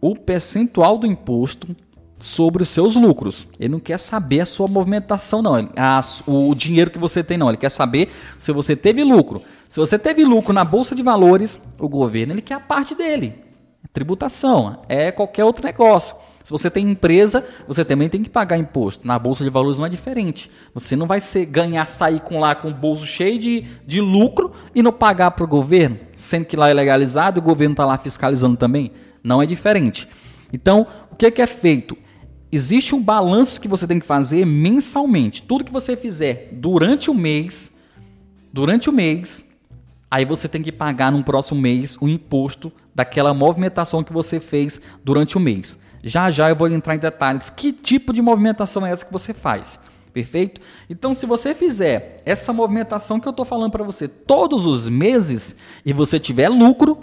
o 0.00 0.16
percentual 0.16 0.96
do 0.96 1.06
imposto 1.06 1.76
sobre 2.18 2.62
os 2.62 2.70
seus 2.70 2.96
lucros. 2.96 3.46
Ele 3.60 3.68
não 3.68 3.78
quer 3.78 3.98
saber 3.98 4.40
a 4.40 4.46
sua 4.46 4.66
movimentação, 4.66 5.42
não. 5.42 5.70
O 6.26 6.54
dinheiro 6.54 6.90
que 6.90 6.98
você 6.98 7.22
tem, 7.22 7.36
não. 7.36 7.48
Ele 7.50 7.58
quer 7.58 7.68
saber 7.68 8.10
se 8.38 8.52
você 8.52 8.74
teve 8.74 9.04
lucro. 9.04 9.42
Se 9.68 9.78
você 9.78 9.98
teve 9.98 10.24
lucro 10.24 10.54
na 10.54 10.64
Bolsa 10.64 10.94
de 10.94 11.02
Valores, 11.02 11.60
o 11.78 11.88
governo 11.88 12.32
ele 12.32 12.42
quer 12.42 12.54
a 12.54 12.60
parte 12.60 12.94
dele 12.94 13.46
tributação, 13.96 14.82
é 14.90 15.10
qualquer 15.10 15.42
outro 15.42 15.64
negócio. 15.64 16.14
Se 16.46 16.52
você 16.52 16.70
tem 16.70 16.88
empresa, 16.88 17.44
você 17.66 17.84
também 17.84 18.08
tem 18.08 18.22
que 18.22 18.30
pagar 18.30 18.56
imposto. 18.56 19.04
Na 19.04 19.18
bolsa 19.18 19.42
de 19.42 19.50
valores 19.50 19.78
não 19.78 19.86
é 19.86 19.88
diferente. 19.88 20.48
Você 20.72 20.94
não 20.94 21.04
vai 21.04 21.20
ser, 21.20 21.44
ganhar, 21.44 21.84
sair 21.86 22.20
com 22.20 22.38
lá 22.38 22.54
com 22.54 22.68
o 22.68 22.72
bolso 22.72 23.04
cheio 23.04 23.36
de, 23.36 23.64
de 23.84 24.00
lucro 24.00 24.52
e 24.72 24.80
não 24.80 24.92
pagar 24.92 25.32
para 25.32 25.42
o 25.42 25.48
governo, 25.48 25.98
sendo 26.14 26.44
que 26.44 26.54
lá 26.54 26.68
é 26.68 26.72
legalizado 26.72 27.36
e 27.36 27.40
o 27.40 27.42
governo 27.42 27.72
está 27.72 27.84
lá 27.84 27.98
fiscalizando 27.98 28.56
também. 28.56 28.92
Não 29.24 29.42
é 29.42 29.46
diferente. 29.46 30.06
Então, 30.52 30.86
o 31.10 31.16
que 31.16 31.26
é, 31.26 31.32
que 31.32 31.42
é 31.42 31.48
feito? 31.48 31.96
Existe 32.52 32.94
um 32.94 33.02
balanço 33.02 33.60
que 33.60 33.66
você 33.66 33.84
tem 33.84 33.98
que 33.98 34.06
fazer 34.06 34.46
mensalmente. 34.46 35.42
Tudo 35.42 35.64
que 35.64 35.72
você 35.72 35.96
fizer 35.96 36.50
durante 36.52 37.10
o 37.10 37.14
mês, 37.14 37.74
durante 38.52 38.88
o 38.88 38.92
mês, 38.92 39.44
Aí 40.08 40.24
você 40.24 40.48
tem 40.48 40.62
que 40.62 40.70
pagar 40.70 41.10
no 41.10 41.24
próximo 41.24 41.60
mês 41.60 41.96
o 42.00 42.08
imposto 42.08 42.72
daquela 42.94 43.34
movimentação 43.34 44.04
que 44.04 44.12
você 44.12 44.38
fez 44.38 44.80
durante 45.04 45.36
o 45.36 45.40
mês. 45.40 45.76
Já 46.02 46.30
já 46.30 46.48
eu 46.48 46.56
vou 46.56 46.68
entrar 46.68 46.94
em 46.94 46.98
detalhes 46.98 47.50
que 47.50 47.72
tipo 47.72 48.12
de 48.12 48.22
movimentação 48.22 48.86
é 48.86 48.90
essa 48.90 49.04
que 49.04 49.12
você 49.12 49.32
faz. 49.34 49.78
Perfeito? 50.12 50.62
Então, 50.88 51.12
se 51.12 51.26
você 51.26 51.54
fizer 51.54 52.22
essa 52.24 52.50
movimentação 52.50 53.20
que 53.20 53.28
eu 53.28 53.32
estou 53.32 53.44
falando 53.44 53.70
para 53.70 53.84
você 53.84 54.08
todos 54.08 54.64
os 54.64 54.88
meses 54.88 55.54
e 55.84 55.92
você 55.92 56.18
tiver 56.18 56.48
lucro, 56.48 56.98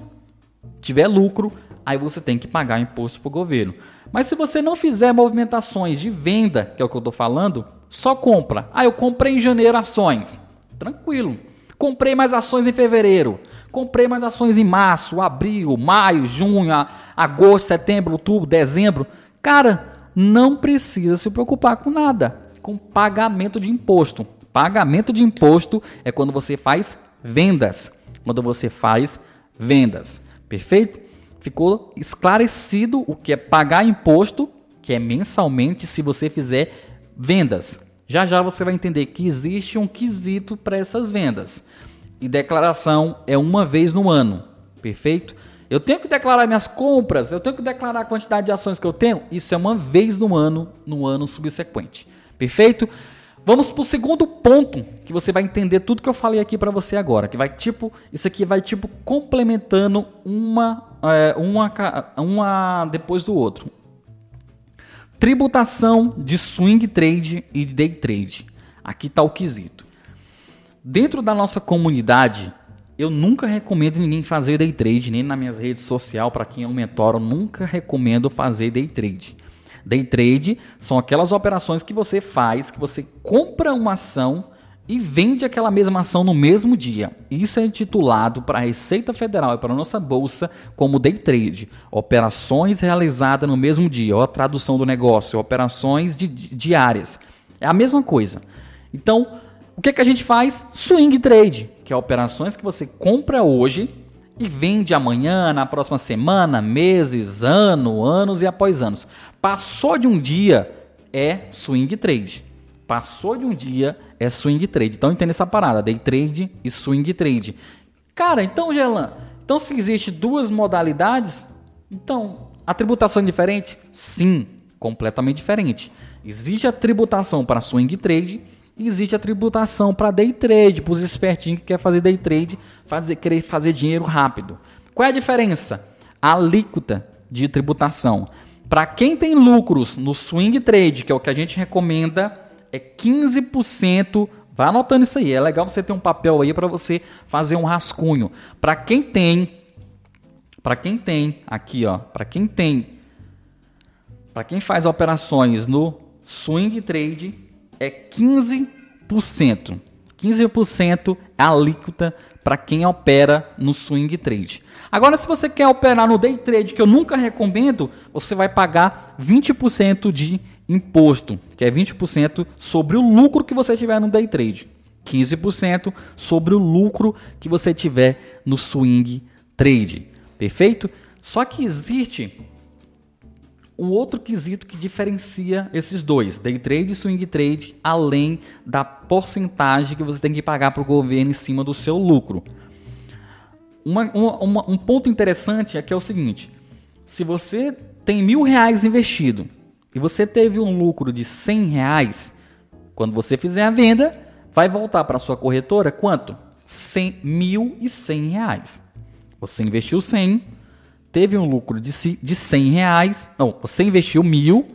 tiver 0.82 1.08
lucro, 1.08 1.52
aí 1.86 1.96
você 1.96 2.20
tem 2.20 2.40
que 2.40 2.48
pagar 2.48 2.80
imposto 2.80 3.20
para 3.20 3.28
o 3.28 3.32
governo. 3.32 3.76
Mas 4.12 4.28
se 4.28 4.36
você 4.36 4.62
não 4.64 4.76
fizer 4.76 5.12
movimentações 5.12 6.00
de 6.00 6.10
venda, 6.10 6.74
que 6.76 6.82
é 6.82 6.86
o 6.86 6.90
que 6.90 6.96
eu 6.96 7.00
estou 7.00 7.14
falando, 7.14 7.66
só 7.88 8.16
compra. 8.16 8.68
Ah, 8.74 8.84
eu 8.84 8.92
comprei 8.92 9.36
em 9.36 9.40
janeiro 9.40 9.78
ações. 9.78 10.38
Tranquilo. 10.80 11.38
Comprei 11.78 12.16
mais 12.16 12.34
ações 12.34 12.66
em 12.66 12.72
fevereiro. 12.72 13.40
Comprei 13.74 14.08
mais 14.08 14.24
ações 14.24 14.58
em 14.58 14.64
março, 14.64 15.20
abril, 15.20 15.76
maio, 15.76 16.26
junho, 16.26 16.72
agosto, 17.18 17.68
setembro, 17.68 18.14
outubro, 18.14 18.48
dezembro. 18.48 19.06
Cara, 19.42 20.10
não 20.16 20.56
precisa 20.56 21.18
se 21.18 21.30
preocupar 21.30 21.76
com 21.76 21.92
nada 21.92 22.44
com 22.64 22.78
pagamento 22.78 23.60
de 23.60 23.70
imposto. 23.70 24.26
Pagamento 24.52 25.12
de 25.12 25.22
imposto 25.22 25.84
é 26.04 26.12
quando 26.12 26.32
você 26.32 26.56
faz 26.56 26.98
vendas. 27.22 27.92
Quando 28.24 28.42
você 28.42 28.70
faz 28.70 29.20
vendas. 29.60 30.22
Perfeito? 30.48 31.02
Ficou 31.42 31.94
esclarecido 31.98 33.04
o 33.06 33.16
que 33.16 33.34
é 33.34 33.38
pagar 33.38 33.86
imposto, 33.86 34.50
que 34.82 34.94
é 34.94 35.00
mensalmente 35.00 35.86
se 35.86 36.02
você 36.02 36.30
fizer 36.30 36.74
vendas. 37.18 37.80
Já 38.08 38.26
já 38.26 38.42
você 38.42 38.64
vai 38.64 38.74
entender 38.74 39.08
que 39.08 39.28
existe 39.28 39.78
um 39.78 39.88
quesito 39.88 40.56
para 40.56 40.78
essas 40.78 41.12
vendas. 41.12 41.62
E 42.24 42.30
declaração 42.30 43.18
é 43.28 43.38
uma 43.38 43.66
vez 43.66 43.94
no 43.94 44.10
ano. 44.10 44.46
Perfeito? 44.82 45.36
Eu 45.70 45.78
tenho 45.78 46.00
que 46.00 46.08
declarar 46.08 46.48
minhas 46.48 46.68
compras, 46.68 47.34
eu 47.34 47.40
tenho 47.40 47.54
que 47.54 47.62
declarar 47.62 48.00
a 48.00 48.06
quantidade 48.06 48.46
de 48.46 48.52
ações 48.54 48.80
que 48.80 48.88
eu 48.88 48.94
tenho. 48.94 49.24
Isso 49.30 49.54
é 49.54 49.58
uma 49.58 49.76
vez 49.76 50.18
no 50.18 50.34
ano, 50.34 50.70
no 50.86 51.06
ano 51.06 51.28
subsequente. 51.28 52.08
Perfeito? 52.38 52.88
Vamos 53.46 53.70
para 53.70 53.82
o 53.82 53.84
segundo 53.84 54.26
ponto, 54.26 54.86
que 55.04 55.12
você 55.12 55.34
vai 55.34 55.44
entender 55.44 55.82
tudo 55.82 56.02
que 56.02 56.08
eu 56.08 56.14
falei 56.14 56.40
aqui 56.40 56.58
para 56.58 56.72
você 56.72 56.96
agora, 56.96 57.28
que 57.28 57.36
vai 57.36 57.50
tipo, 57.50 57.92
isso 58.14 58.26
aqui 58.26 58.46
vai 58.46 58.62
tipo 58.62 58.88
complementando 59.04 60.08
uma, 60.24 60.82
é, 61.04 61.36
uma, 61.38 61.74
uma 62.16 62.86
depois 62.86 63.22
do 63.24 63.36
outro. 63.36 63.70
Tributação 65.20 66.14
de 66.18 66.38
swing 66.38 66.88
trade 66.88 67.44
e 67.54 67.66
day 67.66 67.90
trade. 67.90 68.48
Aqui 68.82 69.08
está 69.08 69.22
o 69.22 69.30
quesito. 69.30 69.86
Dentro 70.86 71.22
da 71.22 71.34
nossa 71.34 71.62
comunidade, 71.62 72.54
eu 72.98 73.10
nunca 73.10 73.48
recomendo 73.48 73.96
ninguém 73.96 74.22
fazer 74.22 74.58
day 74.58 74.74
trade, 74.74 75.12
nem 75.12 75.24
nas 75.24 75.40
minhas 75.40 75.58
redes 75.58 75.86
sociais, 75.86 76.30
para 76.30 76.44
quem 76.44 76.66
é 76.66 76.68
mentor, 76.68 77.16
eu 77.16 77.22
nunca 77.22 77.66
recomendo 77.66 78.30
fazer 78.30 78.70
day 78.70 78.86
trade. 78.90 79.38
Day 79.86 80.04
trade 80.04 80.58
são 80.78 80.98
aquelas 80.98 81.32
operações 81.32 81.84
que 81.84 81.94
você 81.94 82.20
faz, 82.20 82.70
que 82.70 82.78
você 82.78 83.08
compra 83.24 83.74
uma 83.74 83.94
ação 83.94 84.50
e 84.86 85.00
vende 85.00 85.46
aquela 85.46 85.72
mesma 85.72 86.02
ação 86.02 86.22
no 86.22 86.34
mesmo 86.34 86.76
dia. 86.76 87.12
Isso 87.32 87.62
é 87.62 87.66
intitulado 87.66 88.42
para 88.42 88.60
a 88.60 88.62
Receita 88.62 89.14
Federal 89.14 89.56
e 89.56 89.58
para 89.58 89.72
a 89.72 89.78
nossa 89.78 90.02
bolsa 90.02 90.52
como 90.76 91.00
day 91.00 91.14
trade, 91.14 91.70
operações 91.90 92.82
realizadas 92.82 93.48
no 93.50 93.56
mesmo 93.56 93.90
dia, 93.90 94.18
ou 94.18 94.22
a 94.22 94.28
tradução 94.28 94.78
do 94.78 94.86
negócio, 94.86 95.40
operações 95.40 96.14
di 96.18 96.28
diárias. 96.28 97.18
É 97.62 97.68
a 97.68 97.74
mesma 97.74 98.04
coisa. 98.04 98.42
Então, 98.94 99.40
o 99.76 99.82
que, 99.82 99.90
é 99.90 99.94
que 99.94 100.02
a 100.02 100.06
gente 100.06 100.24
faz? 100.24 100.66
Swing 100.74 101.18
trade, 101.20 101.70
que 101.84 101.92
é 101.92 101.96
operações 101.96 102.56
que 102.56 102.64
você 102.64 102.86
compra 102.86 103.44
hoje 103.44 103.90
e 104.40 104.48
vende 104.48 104.94
amanhã, 104.94 105.54
na 105.54 105.66
próxima 105.66 105.98
semana, 105.98 106.62
meses, 106.62 107.44
ano, 107.44 108.04
anos 108.04 108.42
e 108.42 108.48
após 108.48 108.82
anos. 108.82 109.08
Passou 109.42 109.98
de 109.98 110.08
um 110.08 110.20
dia 110.20 110.72
é 111.12 111.48
swing 111.52 111.96
trade. 111.98 112.44
Passou 112.88 113.38
de 113.38 113.46
um 113.46 113.54
dia 113.54 113.98
é 114.20 114.30
swing 114.30 114.66
trade. 114.68 114.96
Então 114.96 115.12
entenda 115.12 115.32
essa 115.32 115.46
parada, 115.46 115.82
day 115.82 115.98
trade 115.98 116.52
e 116.64 116.72
swing 116.72 117.14
trade. 117.14 117.56
Cara, 118.16 118.44
então 118.44 118.74
Gelan, 118.74 119.12
então 119.44 119.60
se 119.60 119.76
existe 119.76 120.12
duas 120.12 120.50
modalidades, 120.50 121.46
então 121.90 122.52
a 122.66 122.74
tributação 122.74 123.22
é 123.22 123.26
diferente? 123.26 123.78
Sim, 123.92 124.48
completamente 124.80 125.38
diferente. 125.38 125.92
Existe 126.24 126.68
a 126.68 126.72
tributação 126.72 127.44
para 127.44 127.60
swing 127.60 127.98
trade 127.98 128.42
existe 128.78 129.16
a 129.16 129.20
tributação 129.20 129.94
para 129.94 130.12
day 130.12 130.34
trade, 130.34 130.82
para 130.82 130.94
os 130.94 131.00
espertinhos 131.00 131.60
que 131.60 131.68
quer 131.68 131.78
fazer 131.78 132.02
day 132.02 132.18
trade, 132.18 132.58
fazer, 132.86 133.16
querer 133.16 133.42
fazer 133.42 133.74
dinheiro 133.74 134.04
rápido. 134.04 134.58
Qual 134.94 135.06
é 135.06 135.10
a 135.10 135.14
diferença? 135.14 135.84
A 136.22 136.34
alíquota 136.34 137.08
de 137.30 137.48
tributação. 137.48 138.28
Para 138.70 138.86
quem 138.86 139.16
tem 139.16 139.36
lucros 139.36 139.98
no 139.98 140.14
swing 140.14 140.60
trade, 140.60 141.04
que 141.04 141.12
é 141.12 141.16
o 141.16 141.20
que 141.20 141.30
a 141.30 141.34
gente 141.34 141.58
recomenda, 141.58 142.34
é 142.72 142.80
15%. 142.80 144.28
Vai 144.56 144.68
anotando 144.68 145.04
isso 145.04 145.20
aí. 145.20 145.32
É 145.32 145.40
legal 145.40 145.68
você 145.68 145.84
ter 145.84 145.94
um 145.94 146.00
papel 146.00 146.42
aí 146.42 146.54
para 146.54 146.68
você 146.68 147.02
fazer 147.28 147.56
um 147.56 147.64
rascunho. 147.64 148.32
Para 148.60 148.76
quem 148.76 149.02
tem, 149.02 149.60
para 150.62 150.76
quem 150.76 150.98
tem 150.98 151.40
aqui, 151.46 151.86
ó, 151.86 151.98
para 151.98 152.26
quem 152.26 152.48
tem, 152.48 153.00
para 154.34 154.44
quem 154.44 154.60
faz 154.60 154.86
operações 154.86 155.68
no 155.68 156.00
swing 156.24 156.82
trade, 156.82 157.43
é 157.80 157.90
15%. 157.90 159.80
15% 160.22 161.18
é 161.38 161.44
a 161.44 161.50
alíquota 161.50 162.16
para 162.44 162.58
quem 162.58 162.86
opera 162.86 163.50
no 163.58 163.74
swing 163.74 164.18
trade. 164.18 164.64
Agora, 164.92 165.18
se 165.18 165.28
você 165.28 165.50
quer 165.50 165.68
operar 165.68 166.08
no 166.08 166.18
day 166.18 166.38
trade, 166.38 166.74
que 166.74 166.82
eu 166.82 166.86
nunca 166.86 167.16
recomendo, 167.16 167.90
você 168.14 168.36
vai 168.36 168.48
pagar 168.48 169.16
20% 169.20 170.12
de 170.12 170.40
imposto, 170.68 171.40
que 171.58 171.66
é 171.66 171.72
20% 171.72 172.46
sobre 172.58 172.98
o 172.98 173.02
lucro 173.02 173.44
que 173.44 173.54
você 173.54 173.76
tiver 173.76 174.00
no 174.00 174.10
day 174.10 174.28
trade. 174.28 174.70
15% 175.06 175.94
sobre 176.16 176.54
o 176.54 176.58
lucro 176.58 177.16
que 177.40 177.50
você 177.50 177.74
tiver 177.74 178.42
no 178.46 178.58
swing 178.58 179.22
trade. 179.58 180.08
Perfeito? 180.38 180.90
Só 181.22 181.44
que 181.44 181.64
existe 181.64 182.42
um 183.78 183.90
outro 183.90 184.20
quesito 184.20 184.68
que 184.68 184.78
diferencia 184.78 185.70
esses 185.74 186.04
dois, 186.04 186.40
day 186.40 186.60
trade 186.60 186.92
e 186.92 186.96
swing 186.96 187.26
trade, 187.26 187.76
além 187.84 188.40
da 188.66 188.84
porcentagem 188.84 189.98
que 189.98 190.04
você 190.04 190.20
tem 190.20 190.34
que 190.34 190.42
pagar 190.42 190.72
para 190.72 190.82
o 190.82 190.86
governo 190.86 191.32
em 191.32 191.34
cima 191.34 191.64
do 191.64 191.74
seu 191.74 191.98
lucro. 191.98 192.44
Uma, 193.84 194.12
uma, 194.14 194.70
um 194.70 194.78
ponto 194.78 195.10
interessante 195.10 195.78
é 195.78 195.82
que 195.82 195.92
é 195.92 195.96
o 195.96 196.02
seguinte: 196.02 196.50
se 197.06 197.24
você 197.24 197.72
tem 198.06 198.22
mil 198.22 198.44
reais 198.44 198.86
investido 198.86 199.48
e 199.94 200.00
você 200.00 200.26
teve 200.26 200.60
um 200.60 200.78
lucro 200.78 201.12
de 201.12 201.26
100 201.26 201.66
reais, 201.66 202.34
quando 202.96 203.14
você 203.14 203.38
fizer 203.38 203.64
a 203.64 203.72
venda, 203.72 204.18
vai 204.54 204.70
voltar 204.70 205.04
para 205.04 205.20
sua 205.20 205.36
corretora 205.36 205.92
quanto? 205.92 206.38
100, 206.64 207.20
mil 207.24 207.78
e 207.82 207.90
100 207.90 208.30
reais. 208.30 208.82
Você 209.40 209.64
investiu 209.64 210.00
100, 210.00 210.42
teve 211.14 211.38
um 211.38 211.46
lucro 211.46 211.80
de, 211.80 211.92
de 212.22 212.36
100 212.36 212.72
reais, 212.72 213.30
não, 213.38 213.56
você 213.62 213.84
investiu 213.84 214.24
mil, 214.24 214.68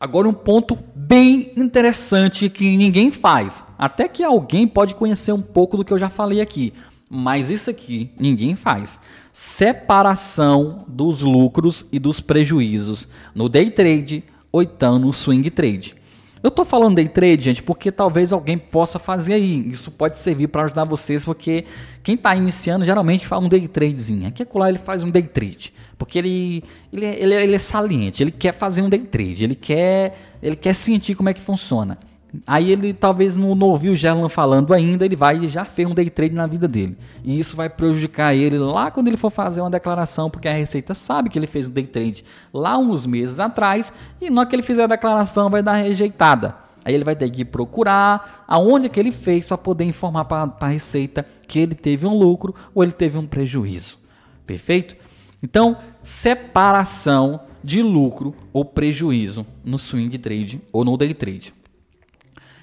Agora 0.00 0.28
um 0.28 0.32
ponto 0.32 0.78
bem 0.94 1.52
interessante 1.56 2.48
que 2.48 2.76
ninguém 2.76 3.10
faz, 3.10 3.66
até 3.76 4.06
que 4.06 4.22
alguém 4.22 4.66
pode 4.66 4.94
conhecer 4.94 5.32
um 5.32 5.42
pouco 5.42 5.76
do 5.76 5.84
que 5.84 5.92
eu 5.92 5.98
já 5.98 6.08
falei 6.08 6.40
aqui, 6.40 6.72
mas 7.10 7.50
isso 7.50 7.68
aqui 7.68 8.10
ninguém 8.16 8.54
faz. 8.54 9.00
Separação 9.32 10.84
dos 10.86 11.20
lucros 11.20 11.84
e 11.90 11.98
dos 11.98 12.20
prejuízos 12.20 13.08
no 13.34 13.48
day 13.48 13.70
trade 13.70 14.22
ou 14.52 14.62
então 14.62 14.98
no 14.98 15.12
swing 15.12 15.50
trade. 15.50 15.97
Eu 16.42 16.48
estou 16.48 16.64
falando 16.64 16.96
day 16.96 17.08
trade, 17.08 17.44
gente, 17.44 17.62
porque 17.62 17.90
talvez 17.90 18.32
alguém 18.32 18.56
possa 18.56 18.98
fazer 18.98 19.34
aí. 19.34 19.68
Isso 19.68 19.90
pode 19.90 20.18
servir 20.18 20.48
para 20.48 20.64
ajudar 20.64 20.84
vocês, 20.84 21.24
porque 21.24 21.64
quem 22.02 22.14
está 22.14 22.34
iniciando 22.34 22.84
geralmente 22.84 23.26
faz 23.26 23.44
um 23.44 23.48
day 23.48 23.66
tradezinho. 23.66 24.28
Aqui 24.28 24.42
é 24.42 24.46
lá 24.54 24.68
ele 24.68 24.78
faz 24.78 25.02
um 25.02 25.10
day 25.10 25.22
trade, 25.22 25.72
porque 25.96 26.18
ele, 26.18 26.64
ele, 26.92 27.06
é, 27.06 27.22
ele, 27.22 27.34
é, 27.34 27.42
ele 27.42 27.56
é 27.56 27.58
saliente, 27.58 28.22
ele 28.22 28.30
quer 28.30 28.52
fazer 28.52 28.82
um 28.82 28.88
day 28.88 29.00
trade, 29.00 29.44
ele 29.44 29.54
quer, 29.54 30.16
ele 30.42 30.56
quer 30.56 30.74
sentir 30.74 31.14
como 31.14 31.28
é 31.28 31.34
que 31.34 31.40
funciona. 31.40 31.98
Aí 32.46 32.70
ele 32.70 32.92
talvez 32.92 33.36
não, 33.36 33.54
não 33.54 33.68
ouviu 33.68 33.92
o 33.92 33.96
Gerlan 33.96 34.28
falando 34.28 34.74
ainda, 34.74 35.04
ele 35.04 35.16
vai 35.16 35.38
e 35.38 35.48
já 35.48 35.64
fez 35.64 35.88
um 35.88 35.94
day 35.94 36.10
trade 36.10 36.34
na 36.34 36.46
vida 36.46 36.68
dele. 36.68 36.96
E 37.24 37.38
isso 37.38 37.56
vai 37.56 37.70
prejudicar 37.70 38.34
ele 38.34 38.58
lá 38.58 38.90
quando 38.90 39.08
ele 39.08 39.16
for 39.16 39.30
fazer 39.30 39.60
uma 39.60 39.70
declaração, 39.70 40.28
porque 40.28 40.46
a 40.46 40.52
Receita 40.52 40.92
sabe 40.92 41.30
que 41.30 41.38
ele 41.38 41.46
fez 41.46 41.66
um 41.66 41.70
day 41.70 41.86
trade 41.86 42.24
lá 42.52 42.76
uns 42.76 43.06
meses 43.06 43.40
atrás, 43.40 43.92
e 44.20 44.28
na 44.28 44.42
hora 44.42 44.50
que 44.50 44.56
ele 44.56 44.62
fizer 44.62 44.84
a 44.84 44.88
declaração 44.88 45.48
vai 45.48 45.62
dar 45.62 45.74
rejeitada. 45.74 46.54
Aí 46.84 46.94
ele 46.94 47.04
vai 47.04 47.16
ter 47.16 47.28
que 47.30 47.44
procurar 47.44 48.44
aonde 48.46 48.88
que 48.88 49.00
ele 49.00 49.12
fez 49.12 49.46
para 49.46 49.58
poder 49.58 49.84
informar 49.84 50.24
para 50.24 50.52
a 50.60 50.68
Receita 50.68 51.24
que 51.46 51.58
ele 51.58 51.74
teve 51.74 52.06
um 52.06 52.16
lucro 52.16 52.54
ou 52.74 52.82
ele 52.82 52.92
teve 52.92 53.18
um 53.18 53.26
prejuízo. 53.26 53.98
Perfeito? 54.46 54.96
Então, 55.42 55.76
separação 56.00 57.40
de 57.62 57.82
lucro 57.82 58.34
ou 58.52 58.64
prejuízo 58.64 59.46
no 59.64 59.78
swing 59.78 60.16
trade 60.18 60.60
ou 60.72 60.84
no 60.84 60.96
day 60.96 61.12
trade. 61.12 61.52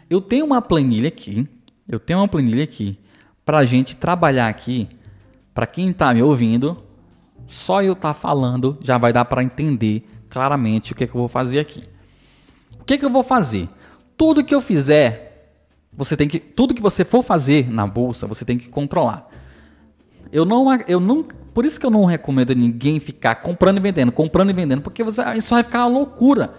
Eu 0.09 0.21
tenho 0.21 0.45
uma 0.45 0.61
planilha 0.61 1.07
aqui, 1.07 1.47
eu 1.87 1.99
tenho 1.99 2.19
uma 2.19 2.27
planilha 2.27 2.63
aqui 2.63 2.99
para 3.45 3.59
a 3.59 3.65
gente 3.65 3.95
trabalhar 3.95 4.47
aqui. 4.47 4.87
Para 5.53 5.65
quem 5.65 5.89
está 5.89 6.13
me 6.13 6.21
ouvindo, 6.21 6.83
só 7.47 7.81
eu 7.81 7.93
estar 7.93 8.13
tá 8.13 8.19
falando 8.19 8.77
já 8.81 8.97
vai 8.97 9.13
dar 9.13 9.25
para 9.25 9.43
entender 9.43 10.07
claramente 10.29 10.91
o 10.91 10.95
que, 10.95 11.05
é 11.05 11.07
que 11.07 11.15
eu 11.15 11.19
vou 11.19 11.29
fazer 11.29 11.59
aqui. 11.59 11.83
O 12.79 12.83
que, 12.83 12.95
é 12.95 12.97
que 12.97 13.05
eu 13.05 13.09
vou 13.09 13.23
fazer? 13.23 13.69
Tudo 14.17 14.43
que 14.43 14.53
eu 14.53 14.61
fizer, 14.61 15.55
você 15.93 16.15
tem 16.15 16.27
que, 16.27 16.39
tudo 16.39 16.73
que 16.73 16.81
você 16.81 17.03
for 17.03 17.23
fazer 17.23 17.71
na 17.71 17.87
bolsa, 17.87 18.27
você 18.27 18.45
tem 18.45 18.57
que 18.57 18.69
controlar. 18.69 19.27
Eu 20.31 20.45
não, 20.45 20.67
eu 20.87 20.99
não, 20.99 21.23
por 21.23 21.65
isso 21.65 21.79
que 21.79 21.85
eu 21.85 21.89
não 21.89 22.05
recomendo 22.05 22.53
ninguém 22.53 22.99
ficar 22.99 23.35
comprando 23.35 23.77
e 23.77 23.81
vendendo, 23.81 24.11
comprando 24.11 24.49
e 24.49 24.53
vendendo, 24.53 24.81
porque 24.81 25.03
você, 25.03 25.23
isso 25.35 25.53
vai 25.53 25.63
ficar 25.63 25.85
uma 25.85 25.97
loucura. 25.99 26.53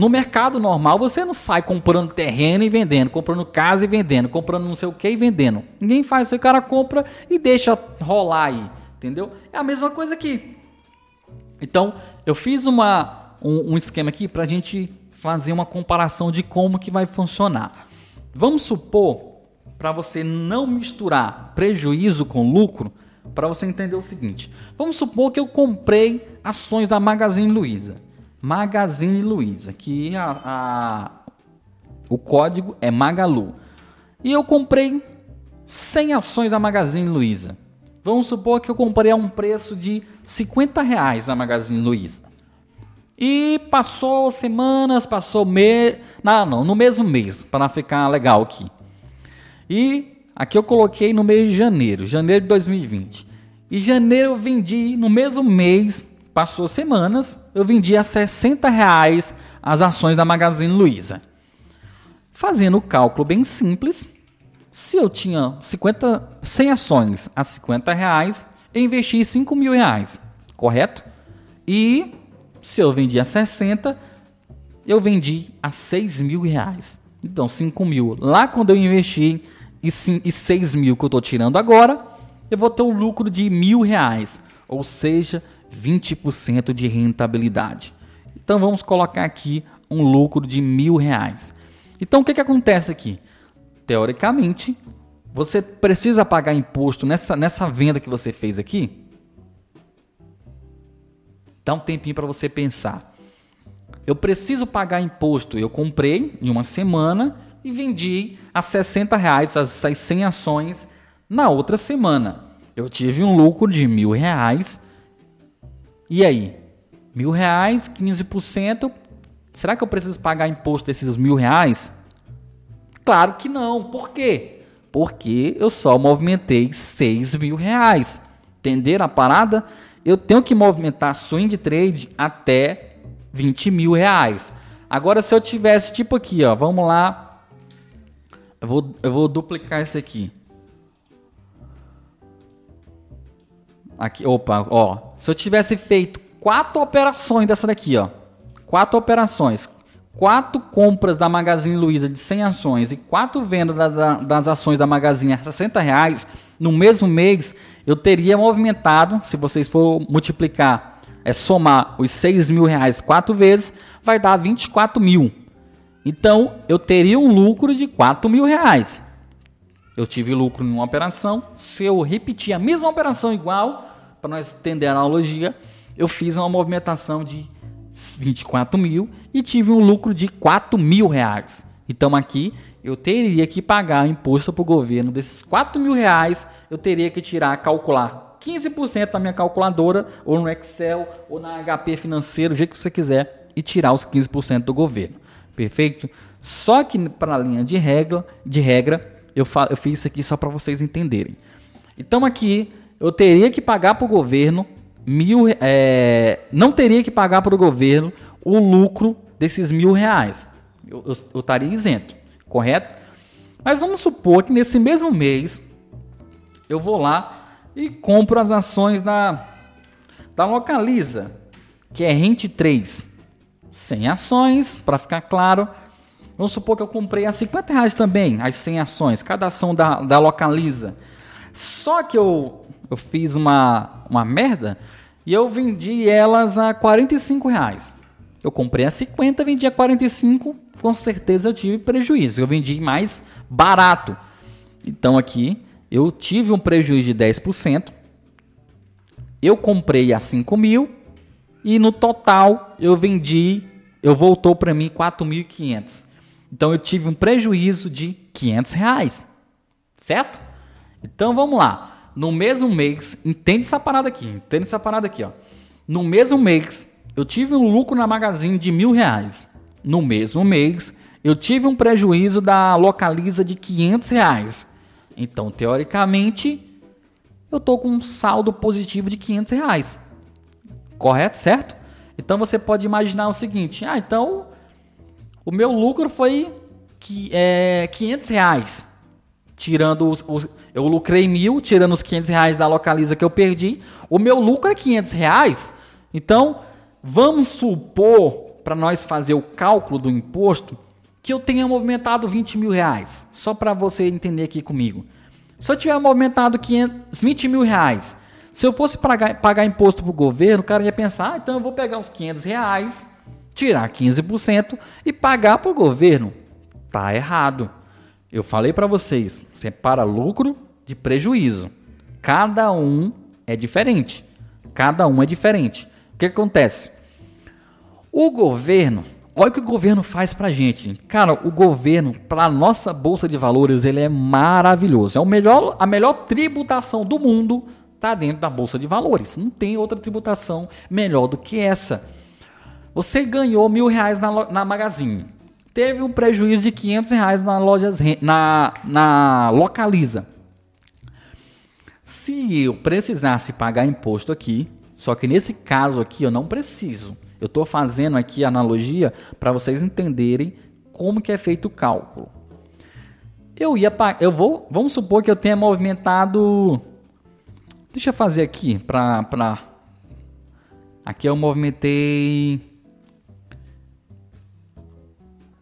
No 0.00 0.08
mercado 0.08 0.58
normal, 0.58 0.98
você 0.98 1.26
não 1.26 1.34
sai 1.34 1.60
comprando 1.60 2.14
terreno 2.14 2.64
e 2.64 2.70
vendendo, 2.70 3.10
comprando 3.10 3.44
casa 3.44 3.84
e 3.84 3.86
vendendo, 3.86 4.30
comprando 4.30 4.64
não 4.64 4.74
sei 4.74 4.88
o 4.88 4.94
que 4.94 5.10
e 5.10 5.14
vendendo. 5.14 5.62
Ninguém 5.78 6.02
faz 6.02 6.28
isso. 6.28 6.36
O 6.36 6.38
cara 6.38 6.62
compra 6.62 7.04
e 7.28 7.38
deixa 7.38 7.78
rolar 8.00 8.44
aí. 8.44 8.70
Entendeu? 8.96 9.30
É 9.52 9.58
a 9.58 9.62
mesma 9.62 9.90
coisa 9.90 10.14
aqui. 10.14 10.56
Então, 11.60 11.92
eu 12.24 12.34
fiz 12.34 12.64
uma, 12.64 13.36
um, 13.42 13.74
um 13.74 13.76
esquema 13.76 14.08
aqui 14.08 14.26
para 14.26 14.44
a 14.44 14.46
gente 14.46 14.90
fazer 15.10 15.52
uma 15.52 15.66
comparação 15.66 16.32
de 16.32 16.42
como 16.42 16.78
que 16.78 16.90
vai 16.90 17.04
funcionar. 17.04 17.86
Vamos 18.34 18.62
supor, 18.62 19.20
para 19.76 19.92
você 19.92 20.24
não 20.24 20.66
misturar 20.66 21.52
prejuízo 21.54 22.24
com 22.24 22.50
lucro, 22.50 22.90
para 23.34 23.46
você 23.46 23.66
entender 23.66 23.96
o 23.96 24.00
seguinte. 24.00 24.50
Vamos 24.78 24.96
supor 24.96 25.30
que 25.30 25.38
eu 25.38 25.46
comprei 25.46 26.26
ações 26.42 26.88
da 26.88 26.98
Magazine 26.98 27.52
Luiza. 27.52 28.08
Magazine 28.40 29.22
Luiza, 29.22 29.72
que 29.72 30.16
a, 30.16 30.40
a, 30.44 31.10
o 32.08 32.16
código 32.16 32.76
é 32.80 32.90
Magalu. 32.90 33.54
E 34.24 34.32
eu 34.32 34.42
comprei 34.42 35.02
100 35.66 36.14
ações 36.14 36.50
da 36.50 36.58
Magazine 36.58 37.08
Luiza. 37.08 37.56
Vamos 38.02 38.26
supor 38.26 38.60
que 38.60 38.70
eu 38.70 38.74
comprei 38.74 39.12
a 39.12 39.16
um 39.16 39.28
preço 39.28 39.76
de 39.76 40.02
50 40.24 40.82
reais 40.82 41.28
a 41.28 41.34
Magazine 41.34 41.80
Luiza. 41.80 42.22
E 43.18 43.60
passou 43.70 44.30
semanas, 44.30 45.04
passou 45.04 45.44
mês. 45.44 45.98
Não, 46.24 46.46
não, 46.46 46.64
no 46.64 46.74
mesmo 46.74 47.04
mês, 47.04 47.42
para 47.42 47.68
ficar 47.68 48.08
legal 48.08 48.42
aqui. 48.42 48.66
E 49.68 50.24
aqui 50.34 50.56
eu 50.56 50.62
coloquei 50.62 51.12
no 51.12 51.22
mês 51.22 51.50
de 51.50 51.54
janeiro, 51.54 52.06
janeiro 52.06 52.42
de 52.42 52.48
2020. 52.48 53.26
E 53.70 53.78
janeiro 53.78 54.30
eu 54.30 54.36
vendi 54.36 54.96
no 54.96 55.10
mesmo 55.10 55.44
mês 55.44 56.04
Passou 56.32 56.68
semanas, 56.68 57.38
eu 57.54 57.64
vendi 57.64 57.96
a 57.96 58.04
60 58.04 58.68
reais 58.68 59.34
as 59.62 59.80
ações 59.80 60.16
da 60.16 60.24
Magazine 60.24 60.72
Luiza. 60.72 61.20
Fazendo 62.32 62.76
o 62.78 62.82
cálculo 62.82 63.24
bem 63.24 63.44
simples, 63.44 64.08
se 64.70 64.96
eu 64.96 65.08
tinha 65.10 65.56
50, 65.60 66.38
100 66.42 66.70
ações 66.70 67.30
a 67.34 67.42
50 67.42 67.92
reais, 67.92 68.48
eu 68.72 68.80
investi 68.80 69.24
5 69.24 69.56
mil 69.56 69.72
reais, 69.72 70.20
correto? 70.56 71.04
E 71.66 72.14
se 72.62 72.80
eu 72.80 72.92
vendi 72.92 73.18
a 73.18 73.24
60, 73.24 73.98
eu 74.86 75.00
vendi 75.00 75.48
a 75.62 75.70
6 75.70 76.20
mil 76.20 76.42
reais. 76.42 76.98
Então, 77.22 77.48
5 77.48 77.84
mil. 77.84 78.16
Lá 78.18 78.46
quando 78.46 78.70
eu 78.70 78.76
investi 78.76 79.42
e, 79.82 79.90
6 79.90 80.74
mil 80.74 80.96
que 80.96 81.04
eu 81.04 81.08
estou 81.08 81.20
tirando 81.20 81.58
agora, 81.58 82.04
eu 82.50 82.56
vou 82.56 82.70
ter 82.70 82.82
um 82.82 82.96
lucro 82.96 83.28
de 83.28 83.50
mil 83.50 83.80
reais. 83.82 84.40
Ou 84.68 84.84
seja, 84.84 85.42
20% 85.70 86.72
de 86.72 86.88
rentabilidade. 86.88 87.94
Então 88.36 88.58
vamos 88.58 88.82
colocar 88.82 89.24
aqui 89.24 89.64
um 89.90 90.02
lucro 90.02 90.46
de 90.46 90.60
mil 90.60 90.96
reais. 90.96 91.52
Então 92.00 92.20
o 92.20 92.24
que, 92.24 92.34
que 92.34 92.40
acontece 92.40 92.90
aqui? 92.90 93.18
Teoricamente, 93.86 94.76
você 95.32 95.60
precisa 95.62 96.24
pagar 96.24 96.54
imposto 96.54 97.06
nessa, 97.06 97.36
nessa 97.36 97.68
venda 97.68 98.00
que 98.00 98.08
você 98.08 98.32
fez 98.32 98.58
aqui? 98.58 99.04
Dá 101.64 101.74
um 101.74 101.78
tempinho 101.78 102.14
para 102.14 102.26
você 102.26 102.48
pensar. 102.48 103.14
Eu 104.06 104.16
preciso 104.16 104.66
pagar 104.66 105.00
imposto. 105.00 105.58
Eu 105.58 105.68
comprei 105.70 106.36
em 106.40 106.50
uma 106.50 106.64
semana 106.64 107.36
e 107.62 107.70
vendi 107.70 108.38
a 108.52 108.62
60 108.62 109.16
reais 109.16 109.56
as 109.56 109.70
100 109.70 110.24
ações 110.24 110.88
na 111.28 111.48
outra 111.48 111.76
semana. 111.76 112.44
Eu 112.74 112.88
tive 112.88 113.22
um 113.22 113.36
lucro 113.36 113.70
de 113.70 113.86
mil 113.86 114.10
reais 114.10 114.80
e 116.10 116.24
aí? 116.24 116.56
Mil 117.14 117.30
reais, 117.30 117.88
15%. 117.88 118.90
Será 119.52 119.76
que 119.76 119.84
eu 119.84 119.88
preciso 119.88 120.18
pagar 120.18 120.48
imposto 120.48 120.86
desses 120.86 121.16
mil 121.16 121.36
reais? 121.36 121.92
Claro 123.04 123.34
que 123.34 123.48
não. 123.48 123.84
Por 123.84 124.10
quê? 124.10 124.62
Porque 124.90 125.56
eu 125.58 125.70
só 125.70 125.96
movimentei 125.96 126.72
6 126.72 127.36
mil 127.36 127.54
reais. 127.54 128.20
Entenderam 128.58 129.06
a 129.06 129.08
parada? 129.08 129.64
Eu 130.04 130.16
tenho 130.16 130.42
que 130.42 130.54
movimentar 130.54 131.14
swing 131.14 131.56
trade 131.56 132.08
até 132.18 132.96
20 133.32 133.70
mil 133.70 133.92
reais. 133.92 134.52
Agora, 134.88 135.22
se 135.22 135.32
eu 135.32 135.40
tivesse 135.40 135.92
tipo 135.92 136.16
aqui, 136.16 136.44
ó, 136.44 136.54
vamos 136.56 136.84
lá. 136.86 137.44
Eu 138.60 138.66
vou, 138.66 138.94
eu 139.02 139.12
vou 139.12 139.28
duplicar 139.28 139.80
isso 139.80 139.96
aqui. 139.96 140.32
Aqui, 144.00 144.26
opa, 144.26 144.66
ó. 144.70 145.12
Se 145.18 145.30
eu 145.30 145.34
tivesse 145.34 145.76
feito 145.76 146.18
quatro 146.40 146.80
operações 146.80 147.46
dessa 147.46 147.66
daqui, 147.66 147.98
ó. 147.98 148.08
Quatro 148.64 148.98
operações. 148.98 149.68
Quatro 150.16 150.58
compras 150.58 151.18
da 151.18 151.28
Magazine 151.28 151.76
Luiza 151.76 152.08
de 152.08 152.18
100 152.18 152.42
ações 152.44 152.92
e 152.92 152.96
quatro 152.96 153.44
vendas 153.44 153.76
das, 153.76 154.26
das 154.26 154.48
ações 154.48 154.78
da 154.78 154.86
Magazine 154.86 155.34
a 155.34 155.42
60 155.42 155.78
reais 155.80 156.26
no 156.58 156.72
mesmo 156.72 157.06
mês, 157.06 157.54
eu 157.86 157.94
teria 157.94 158.38
movimentado, 158.38 159.20
se 159.22 159.36
vocês 159.36 159.68
for 159.68 160.00
multiplicar, 160.08 161.00
é 161.22 161.32
somar 161.32 161.94
os 161.98 162.10
6 162.10 162.50
mil 162.50 162.64
reais 162.64 163.02
quatro 163.02 163.34
vezes, 163.34 163.70
vai 164.02 164.18
dar 164.18 164.36
24 164.36 165.00
mil. 165.00 165.30
Então, 166.04 166.54
eu 166.68 166.78
teria 166.78 167.18
um 167.18 167.32
lucro 167.32 167.74
de 167.74 167.86
4 167.86 168.30
mil 168.30 168.44
reais. 168.44 169.00
Eu 169.94 170.06
tive 170.06 170.34
lucro 170.34 170.64
em 170.64 170.70
uma 170.70 170.84
operação. 170.84 171.42
Se 171.54 171.84
eu 171.84 172.00
repetir 172.00 172.54
a 172.54 172.58
mesma 172.58 172.88
operação 172.88 173.34
igual, 173.34 173.89
para 174.20 174.30
nós 174.30 174.54
entender 174.54 174.86
a 174.86 174.92
analogia, 174.92 175.54
eu 175.96 176.08
fiz 176.08 176.36
uma 176.36 176.48
movimentação 176.48 177.24
de 177.24 177.48
24 178.18 178.78
mil 178.78 179.08
e 179.32 179.42
tive 179.42 179.70
um 179.70 179.80
lucro 179.80 180.14
de 180.14 180.28
4 180.28 180.78
mil 180.78 181.08
reais. 181.08 181.66
Então 181.88 182.14
aqui 182.14 182.54
eu 182.82 182.96
teria 182.96 183.46
que 183.46 183.60
pagar 183.60 184.06
imposto 184.06 184.52
para 184.52 184.62
o 184.62 184.64
governo 184.64 185.10
desses 185.10 185.42
4 185.42 185.80
mil 185.80 185.92
reais, 185.92 186.46
eu 186.70 186.78
teria 186.78 187.10
que 187.10 187.20
tirar, 187.20 187.56
calcular 187.58 188.38
15% 188.40 189.10
da 189.10 189.18
minha 189.18 189.32
calculadora, 189.32 190.06
ou 190.24 190.40
no 190.40 190.48
Excel, 190.48 191.06
ou 191.28 191.38
na 191.38 191.62
HP 191.62 191.96
financeiro, 191.96 192.54
do 192.54 192.56
jeito 192.56 192.72
que 192.72 192.78
você 192.78 192.90
quiser, 192.90 193.48
e 193.54 193.60
tirar 193.60 193.92
os 193.92 194.04
15% 194.04 194.64
do 194.64 194.72
governo. 194.72 195.16
Perfeito? 195.54 196.08
Só 196.40 196.82
que 196.82 197.08
para 197.08 197.34
a 197.34 197.38
linha 197.38 197.62
de 197.62 197.76
regra, 197.76 198.26
de 198.46 198.60
regra 198.60 199.20
eu, 199.36 199.46
eu 199.68 199.76
fiz 199.76 199.98
isso 199.98 200.06
aqui 200.06 200.22
só 200.22 200.36
para 200.36 200.48
vocês 200.48 200.80
entenderem. 200.80 201.36
Então 201.98 202.24
aqui 202.24 202.72
eu 203.00 203.10
teria 203.10 203.50
que 203.50 203.60
pagar 203.60 203.94
para 203.94 204.04
o 204.04 204.08
governo 204.08 204.66
mil, 205.06 205.46
é, 205.60 206.40
não 206.52 206.70
teria 206.70 207.02
que 207.02 207.10
pagar 207.10 207.42
para 207.42 207.54
o 207.54 207.58
governo 207.58 208.12
o 208.44 208.58
lucro 208.58 209.16
desses 209.38 209.70
mil 209.70 209.92
reais. 209.92 210.46
Eu, 210.86 211.04
estaria 211.34 211.68
isento, 211.68 212.14
correto? 212.48 213.00
Mas 213.64 213.80
vamos 213.80 214.00
supor 214.00 214.42
que 214.42 214.52
nesse 214.52 214.78
mesmo 214.78 215.10
mês 215.10 215.60
eu 216.68 216.78
vou 216.78 216.98
lá 216.98 217.58
e 217.74 217.88
compro 217.88 218.38
as 218.38 218.50
ações 218.50 219.00
da, 219.00 219.48
da 220.36 220.44
Localiza, 220.44 221.32
que 221.92 222.04
é 222.04 222.12
Rente 222.12 222.48
3. 222.48 223.08
100 223.72 224.08
ações, 224.08 224.74
para 224.74 224.98
ficar 224.98 225.22
claro. 225.22 225.68
Vamos 226.36 226.52
supor 226.52 226.76
que 226.76 226.82
eu 226.82 226.88
comprei 226.88 227.26
a 227.26 227.32
50 227.32 227.72
reais 227.72 227.94
também, 227.94 228.40
as 228.40 228.56
100 228.56 228.80
ações, 228.80 229.22
cada 229.22 229.46
ação 229.46 229.74
da, 229.74 230.00
da 230.00 230.18
Localiza. 230.18 230.96
Só 231.52 232.02
que 232.02 232.16
eu, 232.16 232.64
eu 232.90 232.96
fiz 232.96 233.36
uma, 233.36 234.04
uma 234.10 234.24
merda 234.24 234.76
e 235.24 235.32
eu 235.32 235.48
vendi 235.48 236.08
elas 236.08 236.58
a 236.58 236.74
45 236.74 237.48
reais. 237.48 237.92
Eu 238.42 238.50
comprei 238.50 238.84
a 238.84 238.90
50, 238.90 239.44
vendi 239.44 239.66
a 239.66 239.70
45, 239.70 240.56
com 240.80 240.94
certeza 240.94 241.48
eu 241.48 241.54
tive 241.54 241.78
prejuízo. 241.78 242.40
Eu 242.40 242.46
vendi 242.46 242.80
mais 242.80 243.22
barato. 243.48 244.16
Então 244.84 245.16
aqui 245.16 245.58
eu 245.90 246.10
tive 246.10 246.50
um 246.52 246.58
prejuízo 246.58 247.12
de 247.12 247.14
10%. 247.14 247.92
Eu 249.40 249.56
comprei 249.56 250.12
a 250.12 250.18
5 250.18 250.56
mil 250.56 250.90
e 251.62 251.78
no 251.78 251.92
total 251.92 252.74
eu 252.78 252.96
vendi, 252.96 253.62
eu 254.02 254.16
voltou 254.16 254.56
para 254.56 254.74
mim 254.74 254.88
4.500. 254.88 256.04
Então 256.52 256.72
eu 256.72 256.78
tive 256.78 257.08
um 257.08 257.14
prejuízo 257.14 257.88
de 257.88 258.16
500 258.32 258.72
reais, 258.72 259.26
certo? 259.96 260.40
Então 261.02 261.34
vamos 261.34 261.58
lá. 261.58 261.99
No 262.14 262.32
mesmo 262.32 262.68
mês, 262.68 263.16
entende 263.24 263.62
essa 263.62 263.78
parada 263.78 264.08
aqui, 264.08 264.26
entende 264.26 264.62
essa 264.62 264.78
parada 264.78 265.06
aqui, 265.06 265.22
ó. 265.22 265.30
No 265.86 266.02
mesmo 266.02 266.38
mês, 266.38 266.88
eu 267.16 267.24
tive 267.24 267.54
um 267.54 267.68
lucro 267.68 267.96
na 267.96 268.06
Magazine 268.06 268.58
de 268.58 268.70
mil 268.70 268.92
reais. 268.92 269.48
No 269.82 270.02
mesmo 270.02 270.44
mês, 270.44 270.92
eu 271.22 271.34
tive 271.34 271.66
um 271.66 271.74
prejuízo 271.74 272.40
da 272.40 272.76
Localiza 272.76 273.44
de 273.44 273.54
500 273.54 274.08
reais. 274.10 274.66
Então, 275.16 275.50
teoricamente, 275.50 276.60
eu 277.50 277.58
tô 277.58 277.78
com 277.78 277.88
um 277.88 278.02
saldo 278.02 278.52
positivo 278.52 279.10
de 279.10 279.16
500 279.16 279.52
reais. 279.52 279.98
Correto? 280.98 281.36
Certo? 281.36 281.76
Então 282.16 282.36
você 282.38 282.58
pode 282.58 282.86
imaginar 282.86 283.28
o 283.28 283.32
seguinte: 283.32 283.84
ah, 283.84 283.98
então 283.98 284.46
o 285.44 285.50
meu 285.50 285.72
lucro 285.72 286.08
foi 286.08 286.52
que, 286.98 287.30
é, 287.32 287.88
500 287.90 288.28
reais. 288.28 288.86
Tirando 289.56 290.08
os, 290.08 290.24
os, 290.26 290.46
Eu 290.74 290.86
lucrei 290.86 291.26
mil, 291.26 291.60
tirando 291.60 291.92
os 291.92 292.02
500 292.02 292.28
reais 292.30 292.56
da 292.56 292.66
localiza 292.66 293.16
que 293.16 293.24
eu 293.24 293.30
perdi. 293.30 293.80
O 294.08 294.18
meu 294.18 294.38
lucro 294.38 294.70
é 294.70 294.74
500 294.74 295.12
reais. 295.12 295.72
Então, 296.12 296.60
vamos 297.02 297.48
supor, 297.48 298.32
para 298.62 298.74
nós 298.74 299.02
fazer 299.02 299.34
o 299.34 299.42
cálculo 299.42 299.98
do 299.98 300.10
imposto, 300.10 300.76
que 301.22 301.32
eu 301.32 301.40
tenha 301.40 301.66
movimentado 301.66 302.28
20 302.28 302.58
mil 302.58 302.70
reais. 302.70 303.26
Só 303.32 303.52
para 303.52 303.74
você 303.74 304.04
entender 304.04 304.44
aqui 304.44 304.62
comigo. 304.62 305.04
Se 305.58 305.70
eu 305.70 305.76
tiver 305.76 305.98
movimentado 305.98 306.58
500, 306.58 307.20
20 307.20 307.48
mil 307.48 307.62
reais, 307.62 308.16
se 308.52 308.66
eu 308.66 308.72
fosse 308.72 308.96
pagar, 308.96 309.40
pagar 309.40 309.64
imposto 309.64 310.02
para 310.02 310.10
o 310.10 310.14
governo, 310.14 310.62
o 310.62 310.66
cara 310.66 310.82
ia 310.82 310.92
pensar, 310.92 311.34
ah, 311.34 311.36
então 311.36 311.54
eu 311.56 311.60
vou 311.60 311.72
pegar 311.72 311.98
os 311.98 312.08
500 312.08 312.44
reais, 312.44 313.06
tirar 313.54 313.88
15% 313.88 314.78
e 315.04 315.12
pagar 315.12 315.58
para 315.58 315.70
o 315.70 315.74
governo. 315.74 316.32
Tá 316.90 317.14
errado. 317.14 317.70
Eu 318.32 318.44
falei 318.44 318.72
para 318.72 318.86
vocês, 318.86 319.44
separa 319.52 320.04
lucro 320.04 320.56
de 320.86 320.94
prejuízo. 320.94 321.68
Cada 322.22 322.70
um 322.70 323.12
é 323.44 323.56
diferente. 323.56 324.24
Cada 324.72 325.06
um 325.08 325.20
é 325.20 325.26
diferente. 325.26 325.88
O 326.14 326.18
que, 326.18 326.26
acontece? 326.26 326.90
O 328.12 328.30
governo, 328.30 329.04
olha 329.34 329.48
o 329.48 329.52
que 329.52 329.58
o 329.58 329.64
governo 329.64 330.04
faz 330.04 330.32
pra 330.32 330.52
gente. 330.52 330.94
Cara, 331.08 331.32
o 331.32 331.50
governo, 331.50 332.14
para 332.28 332.48
nossa 332.48 332.92
bolsa 332.92 333.26
de 333.26 333.36
valores, 333.36 333.84
ele 333.84 334.00
é 334.00 334.08
maravilhoso. 334.08 335.18
É 335.18 335.20
o 335.20 335.26
melhor, 335.26 335.76
a 335.78 335.86
melhor 335.86 336.26
tributação 336.26 337.04
do 337.04 337.18
mundo 337.18 337.64
está 337.96 338.14
dentro 338.14 338.40
da 338.40 338.48
bolsa 338.48 338.78
de 338.78 338.86
valores. 338.86 339.36
Não 339.36 339.50
tem 339.50 339.76
outra 339.76 339.98
tributação 339.98 340.68
melhor 340.88 341.26
do 341.26 341.36
que 341.36 341.58
essa. 341.58 342.08
Você 342.94 343.24
ganhou 343.24 343.68
mil 343.68 343.88
reais 343.88 344.20
na, 344.20 344.50
na 344.50 344.64
Magazine. 344.64 345.39
Teve 345.72 346.02
um 346.02 346.10
prejuízo 346.10 346.64
de 346.64 346.72
500 346.72 347.10
reais 347.10 347.44
na, 347.44 347.58
lojas, 347.58 348.00
na, 348.20 348.72
na 348.84 349.50
Localiza. 349.50 350.26
Se 352.04 352.62
eu 352.62 352.74
precisasse 352.74 353.52
pagar 353.52 353.86
imposto 353.86 354.32
aqui, 354.32 354.68
só 354.96 355.14
que 355.14 355.26
nesse 355.26 355.54
caso 355.54 356.00
aqui 356.00 356.24
eu 356.24 356.30
não 356.30 356.46
preciso. 356.46 357.16
Eu 357.40 357.46
estou 357.46 357.64
fazendo 357.64 358.16
aqui 358.16 358.44
a 358.44 358.48
analogia 358.48 359.12
para 359.38 359.52
vocês 359.52 359.82
entenderem 359.82 360.54
como 360.92 361.20
que 361.20 361.32
é 361.32 361.38
feito 361.38 361.66
o 361.66 361.70
cálculo. 361.70 362.28
Eu 363.56 363.76
ia 363.78 363.92
eu 364.20 364.32
vou, 364.32 364.66
vamos 364.70 364.92
supor 364.92 365.22
que 365.22 365.30
eu 365.30 365.36
tenha 365.36 365.54
movimentado 365.54 366.82
Deixa 367.92 368.10
eu 368.10 368.14
fazer 368.14 368.42
aqui 368.42 368.78
para 368.78 369.24
pra... 369.24 369.58
Aqui 371.04 371.28
eu 371.28 371.34
movimentei 371.34 372.60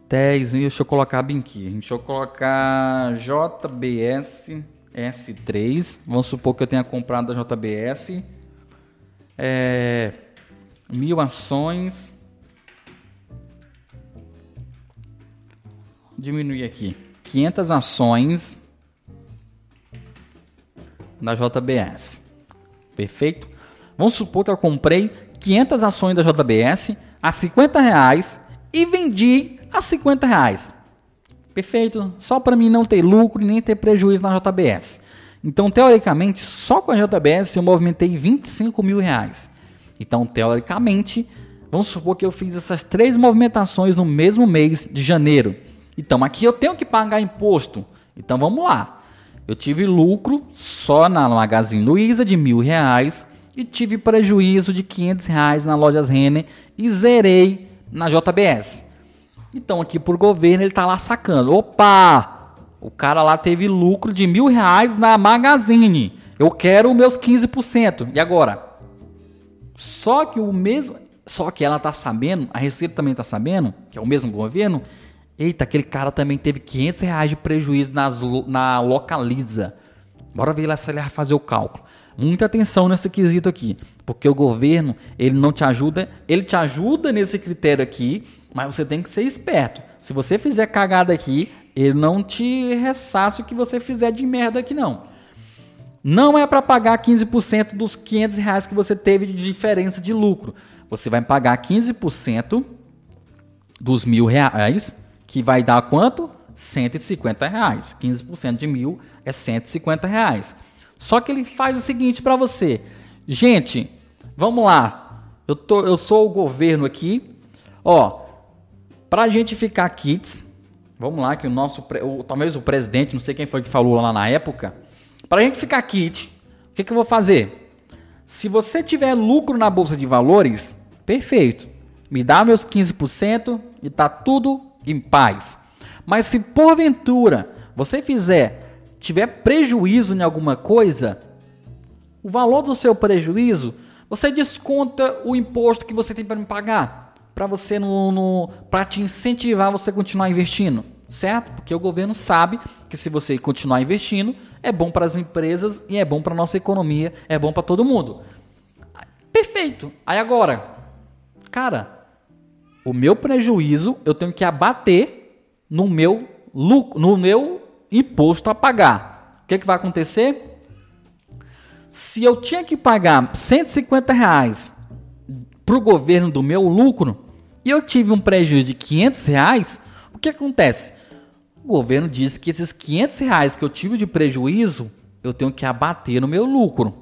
10, 0.09 0.53
deixa 0.53 0.83
eu 0.83 0.87
colocar 0.87 1.23
bem 1.23 1.39
aqui. 1.39 1.69
Deixa 1.69 1.93
eu 1.93 1.99
colocar 1.99 3.15
JBS 3.15 4.65
S3. 4.95 5.99
Vamos 6.07 6.27
supor 6.27 6.55
que 6.55 6.63
eu 6.63 6.67
tenha 6.67 6.83
comprado 6.83 7.33
a 7.33 7.35
JBS. 7.35 8.23
É, 9.37 10.13
mil 10.91 11.21
ações. 11.21 12.19
Diminuir 16.19 16.65
aqui. 16.65 16.97
500 17.25 17.71
ações 17.71 18.59
da 21.21 21.35
JBS. 21.35 22.23
Perfeito? 22.97 23.47
Vamos 23.97 24.15
supor 24.15 24.43
que 24.43 24.51
eu 24.51 24.57
comprei 24.57 25.09
500 25.39 25.85
ações 25.85 26.15
da 26.15 26.23
JBS 26.23 26.97
a 27.23 27.31
50 27.31 27.81
reais 27.81 28.41
e 28.73 28.87
vendi 28.87 29.58
a 29.73 29.81
50 29.81 30.27
reais. 30.27 30.73
Perfeito? 31.55 32.13
Só 32.19 32.39
para 32.39 32.57
mim 32.57 32.71
não 32.71 32.85
ter 32.85 33.03
lucro 33.03 33.43
e 33.43 33.45
nem 33.45 33.61
ter 33.61 33.75
prejuízo 33.77 34.23
na 34.23 34.39
JBS. 34.39 35.01
Então, 35.43 35.71
teoricamente, 35.71 36.45
só 36.45 36.81
com 36.81 36.93
a 36.93 36.97
JBS 36.97 37.57
eu 37.57 37.63
movimentei 37.63 38.17
25 38.17 38.83
mil 38.83 38.99
reais. 38.99 39.49
Então, 40.01 40.27
teoricamente, 40.27 41.29
vamos 41.71 41.89
supor 41.89 42.17
que 42.17 42.25
eu 42.25 42.33
fiz 42.33 42.57
essas 42.57 42.83
três 42.83 43.17
movimentações 43.17 43.97
no 43.97 44.05
mesmo 44.05 44.47
mês 44.47 44.89
de 44.91 45.03
janeiro. 45.03 45.55
Então, 45.97 46.23
aqui 46.25 46.45
eu 46.45 46.53
tenho 46.53 46.77
que 46.77 46.85
pagar 46.85 47.21
imposto. 47.21 47.85
Então, 48.17 48.39
vamos 48.39 48.65
lá. 48.65 49.03
Eu 49.47 49.55
tive 49.55 49.87
lucro 49.87 50.45
só 50.53 51.09
na 51.09 51.29
Magazine 51.29 51.83
Luiza 51.83 52.25
de 52.25 52.37
mil 52.37 52.59
reais 52.59 53.25
e 53.57 53.65
tive 53.65 53.97
prejuízo 53.99 54.73
de 54.73 54.83
500 54.83 55.27
reais 55.27 55.65
na 55.65 55.75
lojas 55.75 56.09
Renner 56.09 56.47
e 56.77 56.89
zerei 56.91 57.69
na 57.91 58.09
JBS. 58.09 58.88
Então 59.59 59.81
aqui 59.81 59.99
por 59.99 60.17
governo 60.17 60.63
ele 60.63 60.71
tá 60.71 60.87
lá 60.87 60.97
sacando. 60.97 61.53
Opa! 61.53 62.55
O 62.81 62.93
cara 62.93 63.25
lá 63.25 63.37
teve 63.37 63.67
lucro 63.67 64.13
de 64.13 64.25
mil 64.25 64.47
reais 64.47 64.97
na 64.97 65.19
Magazine. 65.19 66.17
Eu 66.39 66.49
quero 66.53 66.95
meus 66.95 67.19
15%. 67.19 68.11
E 68.15 68.21
agora? 68.21 68.65
Só 69.75 70.25
que 70.25 70.39
o 70.39 70.53
mesmo, 70.53 70.97
só 71.27 71.51
que 71.51 71.65
ela 71.65 71.81
tá 71.81 71.93
sabendo, 71.93 72.49
a 72.53 72.59
Receita 72.59 72.95
também 72.95 73.17
tá 73.17 73.25
sabendo, 73.25 73.75
que 73.91 73.99
é 73.99 74.01
o 74.01 74.07
mesmo 74.07 74.31
governo. 74.31 74.81
Eita, 75.37 75.65
aquele 75.65 75.83
cara 75.83 76.13
também 76.13 76.39
teve 76.39 76.61
500 76.61 77.01
reais 77.01 77.31
de 77.31 77.37
prejuízo 77.37 77.93
nas, 77.93 78.21
na 78.47 78.81
Localiza. 78.81 79.75
Bora 80.33 80.53
ver 80.53 80.69
lá 80.69 80.77
se 80.77 80.89
ele 80.89 81.01
vai 81.01 81.11
fazer 81.11 81.35
o 81.35 81.41
cálculo. 81.41 81.83
Muita 82.17 82.45
atenção 82.45 82.89
nesse 82.89 83.11
quesito 83.11 83.49
aqui, 83.49 83.77
porque 84.07 84.29
o 84.29 84.35
governo, 84.35 84.95
ele 85.19 85.37
não 85.37 85.53
te 85.53 85.65
ajuda, 85.65 86.09
ele 86.29 86.43
te 86.43 86.55
ajuda 86.55 87.13
nesse 87.13 87.41
critério 87.41 87.83
aqui, 87.83 88.25
mas 88.53 88.75
você 88.75 88.85
tem 88.85 89.03
que 89.03 89.11
ser 89.11 89.23
esperto. 89.23 89.83
Se 90.01 90.13
você 90.13 90.39
fizer 90.39 90.67
cagada 90.67 91.13
aqui, 91.13 91.51
ele 91.75 91.95
não 91.95 92.23
te 92.23 92.75
ressaça 92.75 93.43
o 93.43 93.45
que 93.45 93.55
você 93.55 93.79
fizer 93.79 94.11
de 94.11 94.27
merda 94.27 94.61
aqui 94.61 94.75
não. 94.75 95.07
Não 96.03 96.39
é 96.39 96.47
para 96.47 96.63
pagar 96.63 96.99
15% 97.03 97.75
dos 97.75 97.95
500 97.95 98.37
reais 98.37 98.67
que 98.67 98.75
você 98.75 98.97
teve 98.97 99.27
de 99.27 99.35
diferença 99.35 100.01
de 100.01 100.13
lucro. 100.13 100.55
Você 100.89 101.11
vai 101.11 101.21
pagar 101.21 101.61
15% 101.61 102.65
dos 103.81 104.05
mil 104.05 104.27
reais, 104.27 104.95
que 105.27 105.43
vai 105.43 105.63
dar 105.63 105.83
quanto? 105.83 106.31
150 106.55 107.47
reais. 107.47 107.97
15% 108.01 108.57
de 108.57 108.67
mil 108.67 108.99
é 109.25 109.31
150 109.31 110.07
reais. 110.07 110.55
Só 110.97 111.21
que 111.21 111.31
ele 111.31 111.45
faz 111.45 111.77
o 111.77 111.81
seguinte 111.81 112.23
para 112.23 112.35
você. 112.35 112.81
Gente, 113.27 113.91
vamos 114.37 114.65
lá. 114.65 115.23
Eu, 115.47 115.55
tô, 115.55 115.87
eu 115.87 115.97
sou 115.97 116.27
o 116.27 116.31
governo 116.31 116.85
aqui. 116.85 117.31
Ó, 117.85 118.28
pra 119.09 119.29
gente 119.29 119.55
ficar 119.55 119.89
kits, 119.91 120.47
vamos 120.99 121.21
lá, 121.21 121.37
que 121.37 121.47
o 121.47 121.51
nosso, 121.51 121.87
o, 122.03 122.23
talvez 122.23 122.57
o 122.57 122.61
presidente, 122.61 123.13
não 123.13 123.21
sei 123.21 123.35
quem 123.35 123.47
foi 123.47 123.63
que 123.63 123.69
falou 123.69 123.95
lá 123.95 124.13
na 124.13 124.29
época, 124.29 124.75
pra 125.29 125.43
gente 125.43 125.59
ficar 125.59 125.81
kit, 125.83 126.33
o 126.71 126.75
que, 126.75 126.85
que 126.85 126.93
eu 126.93 126.97
vou 126.97 127.05
fazer? 127.05 127.73
Se 128.25 128.49
você 128.49 128.83
tiver 128.83 129.15
lucro 129.15 129.57
na 129.57 129.71
bolsa 129.71 129.97
de 129.97 130.05
valores, 130.05 130.77
perfeito. 131.07 131.67
Me 132.11 132.23
dá 132.23 132.45
meus 132.45 132.65
15% 132.65 133.61
e 133.83 133.91
tá 133.91 134.09
tudo 134.09 134.61
em 134.87 135.01
paz. 135.01 135.59
Mas 136.05 136.27
se 136.27 136.41
porventura 136.41 137.51
você 137.75 138.03
fizer 138.03 138.69
tiver 138.99 139.27
prejuízo 139.27 140.15
em 140.15 140.23
alguma 140.23 140.57
coisa, 140.57 141.21
o 142.23 142.29
valor 142.29 142.63
do 142.63 142.75
seu 142.75 142.95
prejuízo, 142.95 143.75
você 144.09 144.31
desconta 144.31 145.21
o 145.25 145.37
imposto 145.37 145.87
que 145.87 145.95
você 145.95 146.15
tem 146.15 146.25
para 146.25 146.37
me 146.37 146.47
pagar, 146.47 147.08
para 147.39 147.47
você 147.47 147.79
no, 147.79 148.11
no 148.11 148.49
para 148.69 148.85
te 148.85 149.01
incentivar 149.01 149.71
você 149.71 149.93
continuar 149.93 150.29
investindo, 150.29 150.85
certo? 151.09 151.53
Porque 151.53 151.73
o 151.73 151.79
governo 151.79 152.13
sabe 152.13 152.59
que 152.89 152.97
se 152.97 153.09
você 153.09 153.39
continuar 153.39 153.81
investindo, 153.81 154.35
é 154.61 154.73
bom 154.73 154.91
para 154.91 155.07
as 155.07 155.15
empresas 155.15 155.81
e 155.89 155.99
é 155.99 156.05
bom 156.05 156.21
para 156.21 156.35
nossa 156.35 156.57
economia, 156.57 157.15
é 157.29 157.39
bom 157.39 157.53
para 157.53 157.63
todo 157.63 157.85
mundo. 157.85 158.23
Perfeito. 159.33 159.93
Aí 160.05 160.19
agora, 160.19 160.69
cara, 161.49 162.09
o 162.85 162.93
meu 162.93 163.15
prejuízo 163.15 163.97
eu 164.05 164.15
tenho 164.15 164.33
que 164.33 164.45
abater 164.45 165.47
no 165.71 165.87
meu 165.87 166.29
lucro, 166.53 166.99
no 166.99 167.17
meu 167.17 167.63
imposto 167.89 168.51
a 168.51 168.55
pagar. 168.55 169.43
O 169.45 169.47
que, 169.47 169.55
é 169.55 169.59
que 169.59 169.67
vai 169.67 169.77
acontecer? 169.77 170.61
Se 171.89 172.25
eu 172.25 172.35
tinha 172.35 172.65
que 172.65 172.77
pagar 172.77 173.31
150 173.33 174.13
reais 174.13 174.73
para 175.65 175.77
o 175.77 175.81
governo 175.81 176.33
do 176.33 176.43
meu 176.43 176.63
lucro 176.63 177.28
e 177.69 177.71
eu 177.71 177.83
tive 177.83 178.13
um 178.13 178.19
prejuízo 178.19 178.69
de 178.69 178.73
500 178.73 179.27
reais, 179.27 179.81
o 180.15 180.19
que 180.19 180.31
acontece? 180.31 180.95
O 181.63 181.69
governo 181.69 182.09
diz 182.09 182.39
que 182.39 182.49
esses 182.49 182.73
500 182.73 183.19
reais 183.19 183.57
que 183.57 183.63
eu 183.63 183.69
tive 183.69 183.99
de 183.99 184.07
prejuízo 184.07 184.91
eu 185.23 185.35
tenho 185.35 185.53
que 185.53 185.67
abater 185.67 186.19
no 186.19 186.27
meu 186.27 186.47
lucro. 186.47 186.95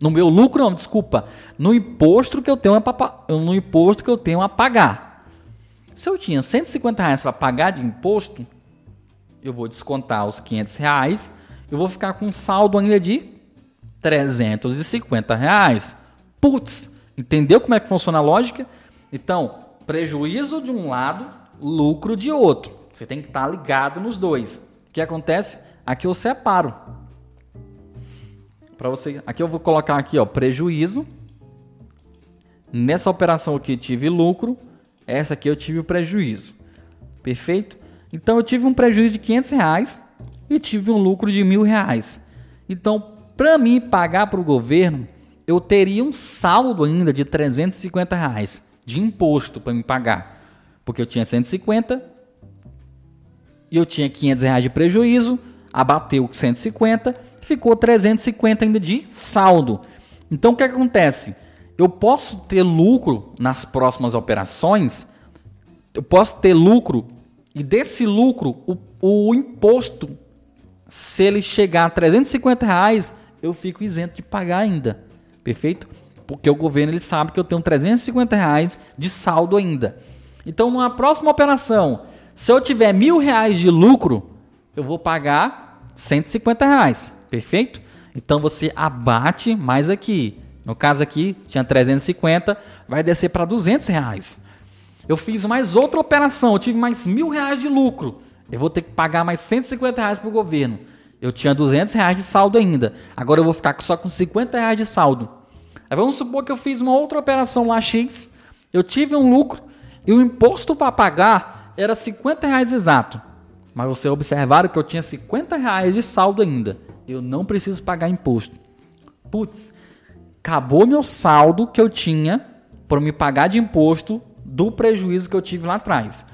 No 0.00 0.12
meu 0.12 0.28
lucro, 0.28 0.62
não, 0.62 0.72
desculpa. 0.72 1.26
No 1.58 1.74
imposto 1.74 2.40
que 2.40 2.48
eu 2.48 2.56
tenho 2.56 2.76
a, 2.76 3.24
no 3.28 3.52
imposto 3.52 4.04
que 4.04 4.10
eu 4.10 4.16
tenho 4.16 4.40
a 4.40 4.48
pagar. 4.48 5.28
Se 5.92 6.08
eu 6.08 6.16
tinha 6.16 6.40
150 6.40 7.02
reais 7.02 7.20
para 7.20 7.32
pagar 7.32 7.72
de 7.72 7.84
imposto, 7.84 8.46
eu 9.42 9.52
vou 9.52 9.66
descontar 9.66 10.24
os 10.28 10.38
500 10.38 10.76
reais, 10.76 11.30
eu 11.68 11.76
vou 11.76 11.88
ficar 11.88 12.12
com 12.12 12.26
um 12.26 12.32
saldo 12.32 12.78
ainda 12.78 13.00
de 13.00 13.24
350 14.00 15.34
reais. 15.34 15.96
Putz, 16.40 16.88
entendeu 17.18 17.60
como 17.60 17.74
é 17.74 17.80
que 17.80 17.88
funciona 17.88 18.18
a 18.18 18.22
lógica? 18.22 18.64
Então, 19.12 19.61
prejuízo 19.86 20.60
de 20.60 20.70
um 20.70 20.88
lado, 20.88 21.26
lucro 21.60 22.16
de 22.16 22.30
outro. 22.30 22.72
Você 22.92 23.06
tem 23.06 23.20
que 23.20 23.28
estar 23.28 23.48
ligado 23.48 24.00
nos 24.00 24.16
dois. 24.16 24.56
O 24.56 24.92
que 24.92 25.00
acontece? 25.00 25.58
Aqui 25.84 26.06
eu 26.06 26.14
separo. 26.14 26.74
Para 28.76 28.88
você, 28.90 29.22
aqui 29.26 29.42
eu 29.42 29.48
vou 29.48 29.60
colocar 29.60 29.96
aqui, 29.96 30.18
ó, 30.18 30.24
prejuízo. 30.24 31.06
Nessa 32.72 33.10
operação 33.10 33.54
aqui 33.54 33.76
tive 33.76 34.08
lucro, 34.08 34.56
essa 35.06 35.34
aqui 35.34 35.48
eu 35.48 35.56
tive 35.56 35.78
o 35.78 35.84
prejuízo. 35.84 36.54
Perfeito? 37.22 37.78
Então 38.12 38.36
eu 38.36 38.42
tive 38.42 38.66
um 38.66 38.74
prejuízo 38.74 39.14
de 39.14 39.18
500 39.18 39.50
reais 39.50 40.02
e 40.48 40.58
tive 40.58 40.90
um 40.90 40.98
lucro 40.98 41.30
de 41.30 41.44
mil 41.44 41.62
reais. 41.62 42.20
Então, 42.68 43.12
para 43.36 43.58
mim 43.58 43.80
pagar 43.80 44.28
para 44.28 44.40
o 44.40 44.44
governo, 44.44 45.06
eu 45.46 45.60
teria 45.60 46.02
um 46.02 46.12
saldo 46.12 46.84
ainda 46.84 47.12
de 47.12 47.24
350 47.24 48.16
reais 48.16 48.62
de 48.84 49.00
imposto 49.00 49.60
para 49.60 49.72
me 49.72 49.82
pagar. 49.82 50.42
Porque 50.84 51.00
eu 51.00 51.06
tinha 51.06 51.24
150 51.24 52.02
e 53.70 53.76
eu 53.76 53.86
tinha 53.86 54.08
500 54.08 54.42
reais 54.42 54.62
de 54.62 54.70
prejuízo, 54.70 55.38
abateu 55.72 56.28
150, 56.30 57.14
ficou 57.40 57.74
350 57.74 58.64
ainda 58.64 58.80
de 58.80 59.06
saldo. 59.08 59.80
Então 60.30 60.52
o 60.52 60.56
que 60.56 60.62
acontece? 60.62 61.34
Eu 61.78 61.88
posso 61.88 62.38
ter 62.40 62.62
lucro 62.62 63.32
nas 63.38 63.64
próximas 63.64 64.14
operações, 64.14 65.06
eu 65.94 66.02
posso 66.02 66.36
ter 66.36 66.52
lucro 66.52 67.06
e 67.54 67.62
desse 67.62 68.06
lucro, 68.06 68.56
o, 68.66 68.76
o 69.00 69.34
imposto, 69.34 70.16
se 70.88 71.22
ele 71.22 71.42
chegar 71.42 71.86
a 71.86 71.90
350 71.90 72.64
reais, 72.64 73.14
eu 73.42 73.52
fico 73.52 73.84
isento 73.84 74.16
de 74.16 74.22
pagar 74.22 74.58
ainda. 74.58 75.04
Perfeito? 75.44 75.88
Porque 76.26 76.48
o 76.48 76.54
governo 76.54 76.92
ele 76.92 77.00
sabe 77.00 77.32
que 77.32 77.40
eu 77.40 77.44
tenho 77.44 77.60
350 77.60 78.36
reais 78.36 78.78
de 78.96 79.10
saldo 79.10 79.56
ainda. 79.56 79.96
Então, 80.46 80.70
numa 80.70 80.90
próxima 80.90 81.30
operação, 81.30 82.02
se 82.34 82.50
eu 82.50 82.60
tiver 82.60 82.92
mil 82.92 83.18
reais 83.18 83.58
de 83.58 83.70
lucro, 83.70 84.30
eu 84.74 84.82
vou 84.82 84.98
pagar 84.98 85.90
150 85.94 86.64
reais. 86.64 87.10
Perfeito? 87.30 87.80
Então 88.14 88.40
você 88.40 88.72
abate 88.74 89.54
mais 89.54 89.88
aqui. 89.88 90.38
No 90.64 90.74
caso 90.74 91.02
aqui, 91.02 91.36
tinha 91.48 91.64
350, 91.64 92.56
vai 92.88 93.02
descer 93.02 93.30
para 93.30 93.44
200 93.44 93.86
reais. 93.88 94.38
Eu 95.08 95.16
fiz 95.16 95.44
mais 95.44 95.74
outra 95.74 95.98
operação, 95.98 96.52
eu 96.52 96.58
tive 96.58 96.78
mais 96.78 97.04
mil 97.04 97.28
reais 97.28 97.60
de 97.60 97.68
lucro. 97.68 98.22
Eu 98.50 98.58
vou 98.58 98.70
ter 98.70 98.82
que 98.82 98.90
pagar 98.90 99.24
mais 99.24 99.40
150 99.40 100.00
reais 100.00 100.18
para 100.18 100.28
o 100.28 100.32
governo. 100.32 100.78
Eu 101.20 101.32
tinha 101.32 101.54
200 101.54 101.92
reais 101.94 102.16
de 102.16 102.22
saldo 102.22 102.58
ainda. 102.58 102.94
Agora 103.16 103.40
eu 103.40 103.44
vou 103.44 103.52
ficar 103.52 103.76
só 103.80 103.96
com 103.96 104.08
50 104.08 104.58
reais 104.58 104.76
de 104.76 104.86
saldo. 104.86 105.28
Aí 105.92 105.96
vamos 105.96 106.16
supor 106.16 106.42
que 106.42 106.50
eu 106.50 106.56
fiz 106.56 106.80
uma 106.80 106.94
outra 106.94 107.18
operação 107.18 107.66
lá 107.66 107.78
X. 107.78 108.30
Eu 108.72 108.82
tive 108.82 109.14
um 109.14 109.28
lucro 109.28 109.62
e 110.06 110.12
o 110.14 110.22
imposto 110.22 110.74
para 110.74 110.90
pagar 110.90 111.74
era 111.76 111.94
50 111.94 112.46
reais 112.46 112.72
exato. 112.72 113.20
Mas 113.74 113.88
vocês 113.88 114.10
observaram 114.10 114.70
que 114.70 114.78
eu 114.78 114.82
tinha 114.82 115.02
50 115.02 115.54
reais 115.58 115.94
de 115.94 116.02
saldo 116.02 116.40
ainda. 116.40 116.78
Eu 117.06 117.20
não 117.20 117.44
preciso 117.44 117.82
pagar 117.82 118.08
imposto. 118.08 118.58
Putz, 119.30 119.74
acabou 120.38 120.86
meu 120.86 121.02
saldo 121.02 121.66
que 121.66 121.78
eu 121.78 121.90
tinha 121.90 122.42
para 122.88 122.98
me 122.98 123.12
pagar 123.12 123.48
de 123.48 123.58
imposto 123.58 124.22
do 124.42 124.72
prejuízo 124.72 125.28
que 125.28 125.36
eu 125.36 125.42
tive 125.42 125.66
lá 125.66 125.74
atrás. 125.74 126.24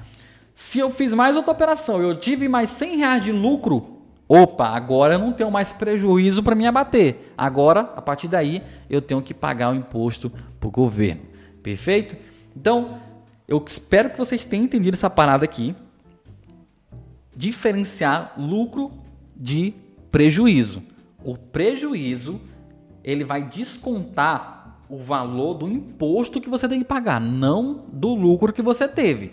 Se 0.53 0.79
eu 0.79 0.89
fiz 0.89 1.11
mais 1.11 1.35
outra 1.35 1.51
operação 1.51 2.01
eu 2.01 2.17
tive 2.17 2.47
mais 2.47 2.69
100 2.69 2.95
reais 2.95 3.23
de 3.25 3.33
lucro, 3.33 3.98
opa, 4.29 4.67
agora 4.67 5.15
eu 5.15 5.19
não 5.19 5.33
tenho 5.33 5.49
mais 5.49 5.73
prejuízo 5.73 6.43
para 6.43 6.53
me 6.53 6.67
abater. 6.67 7.33
Agora, 7.35 7.81
a 7.95 8.01
partir 8.01 8.27
daí, 8.27 8.61
eu 8.87 9.01
tenho 9.01 9.23
que 9.23 9.33
pagar 9.33 9.71
o 9.71 9.75
imposto 9.75 10.31
para 10.59 10.67
o 10.67 10.71
governo. 10.71 11.21
Perfeito? 11.63 12.15
Então, 12.55 12.99
eu 13.47 13.63
espero 13.67 14.11
que 14.11 14.17
vocês 14.17 14.45
tenham 14.45 14.65
entendido 14.65 14.93
essa 14.93 15.09
parada 15.09 15.43
aqui. 15.43 15.75
Diferenciar 17.35 18.33
lucro 18.37 18.91
de 19.35 19.73
prejuízo. 20.11 20.83
O 21.23 21.35
prejuízo 21.35 22.39
ele 23.03 23.23
vai 23.23 23.41
descontar 23.41 24.77
o 24.87 24.97
valor 24.97 25.55
do 25.55 25.67
imposto 25.67 26.39
que 26.39 26.49
você 26.49 26.67
tem 26.67 26.79
que 26.79 26.85
pagar, 26.85 27.19
não 27.19 27.85
do 27.91 28.13
lucro 28.13 28.53
que 28.53 28.61
você 28.61 28.87
teve. 28.87 29.31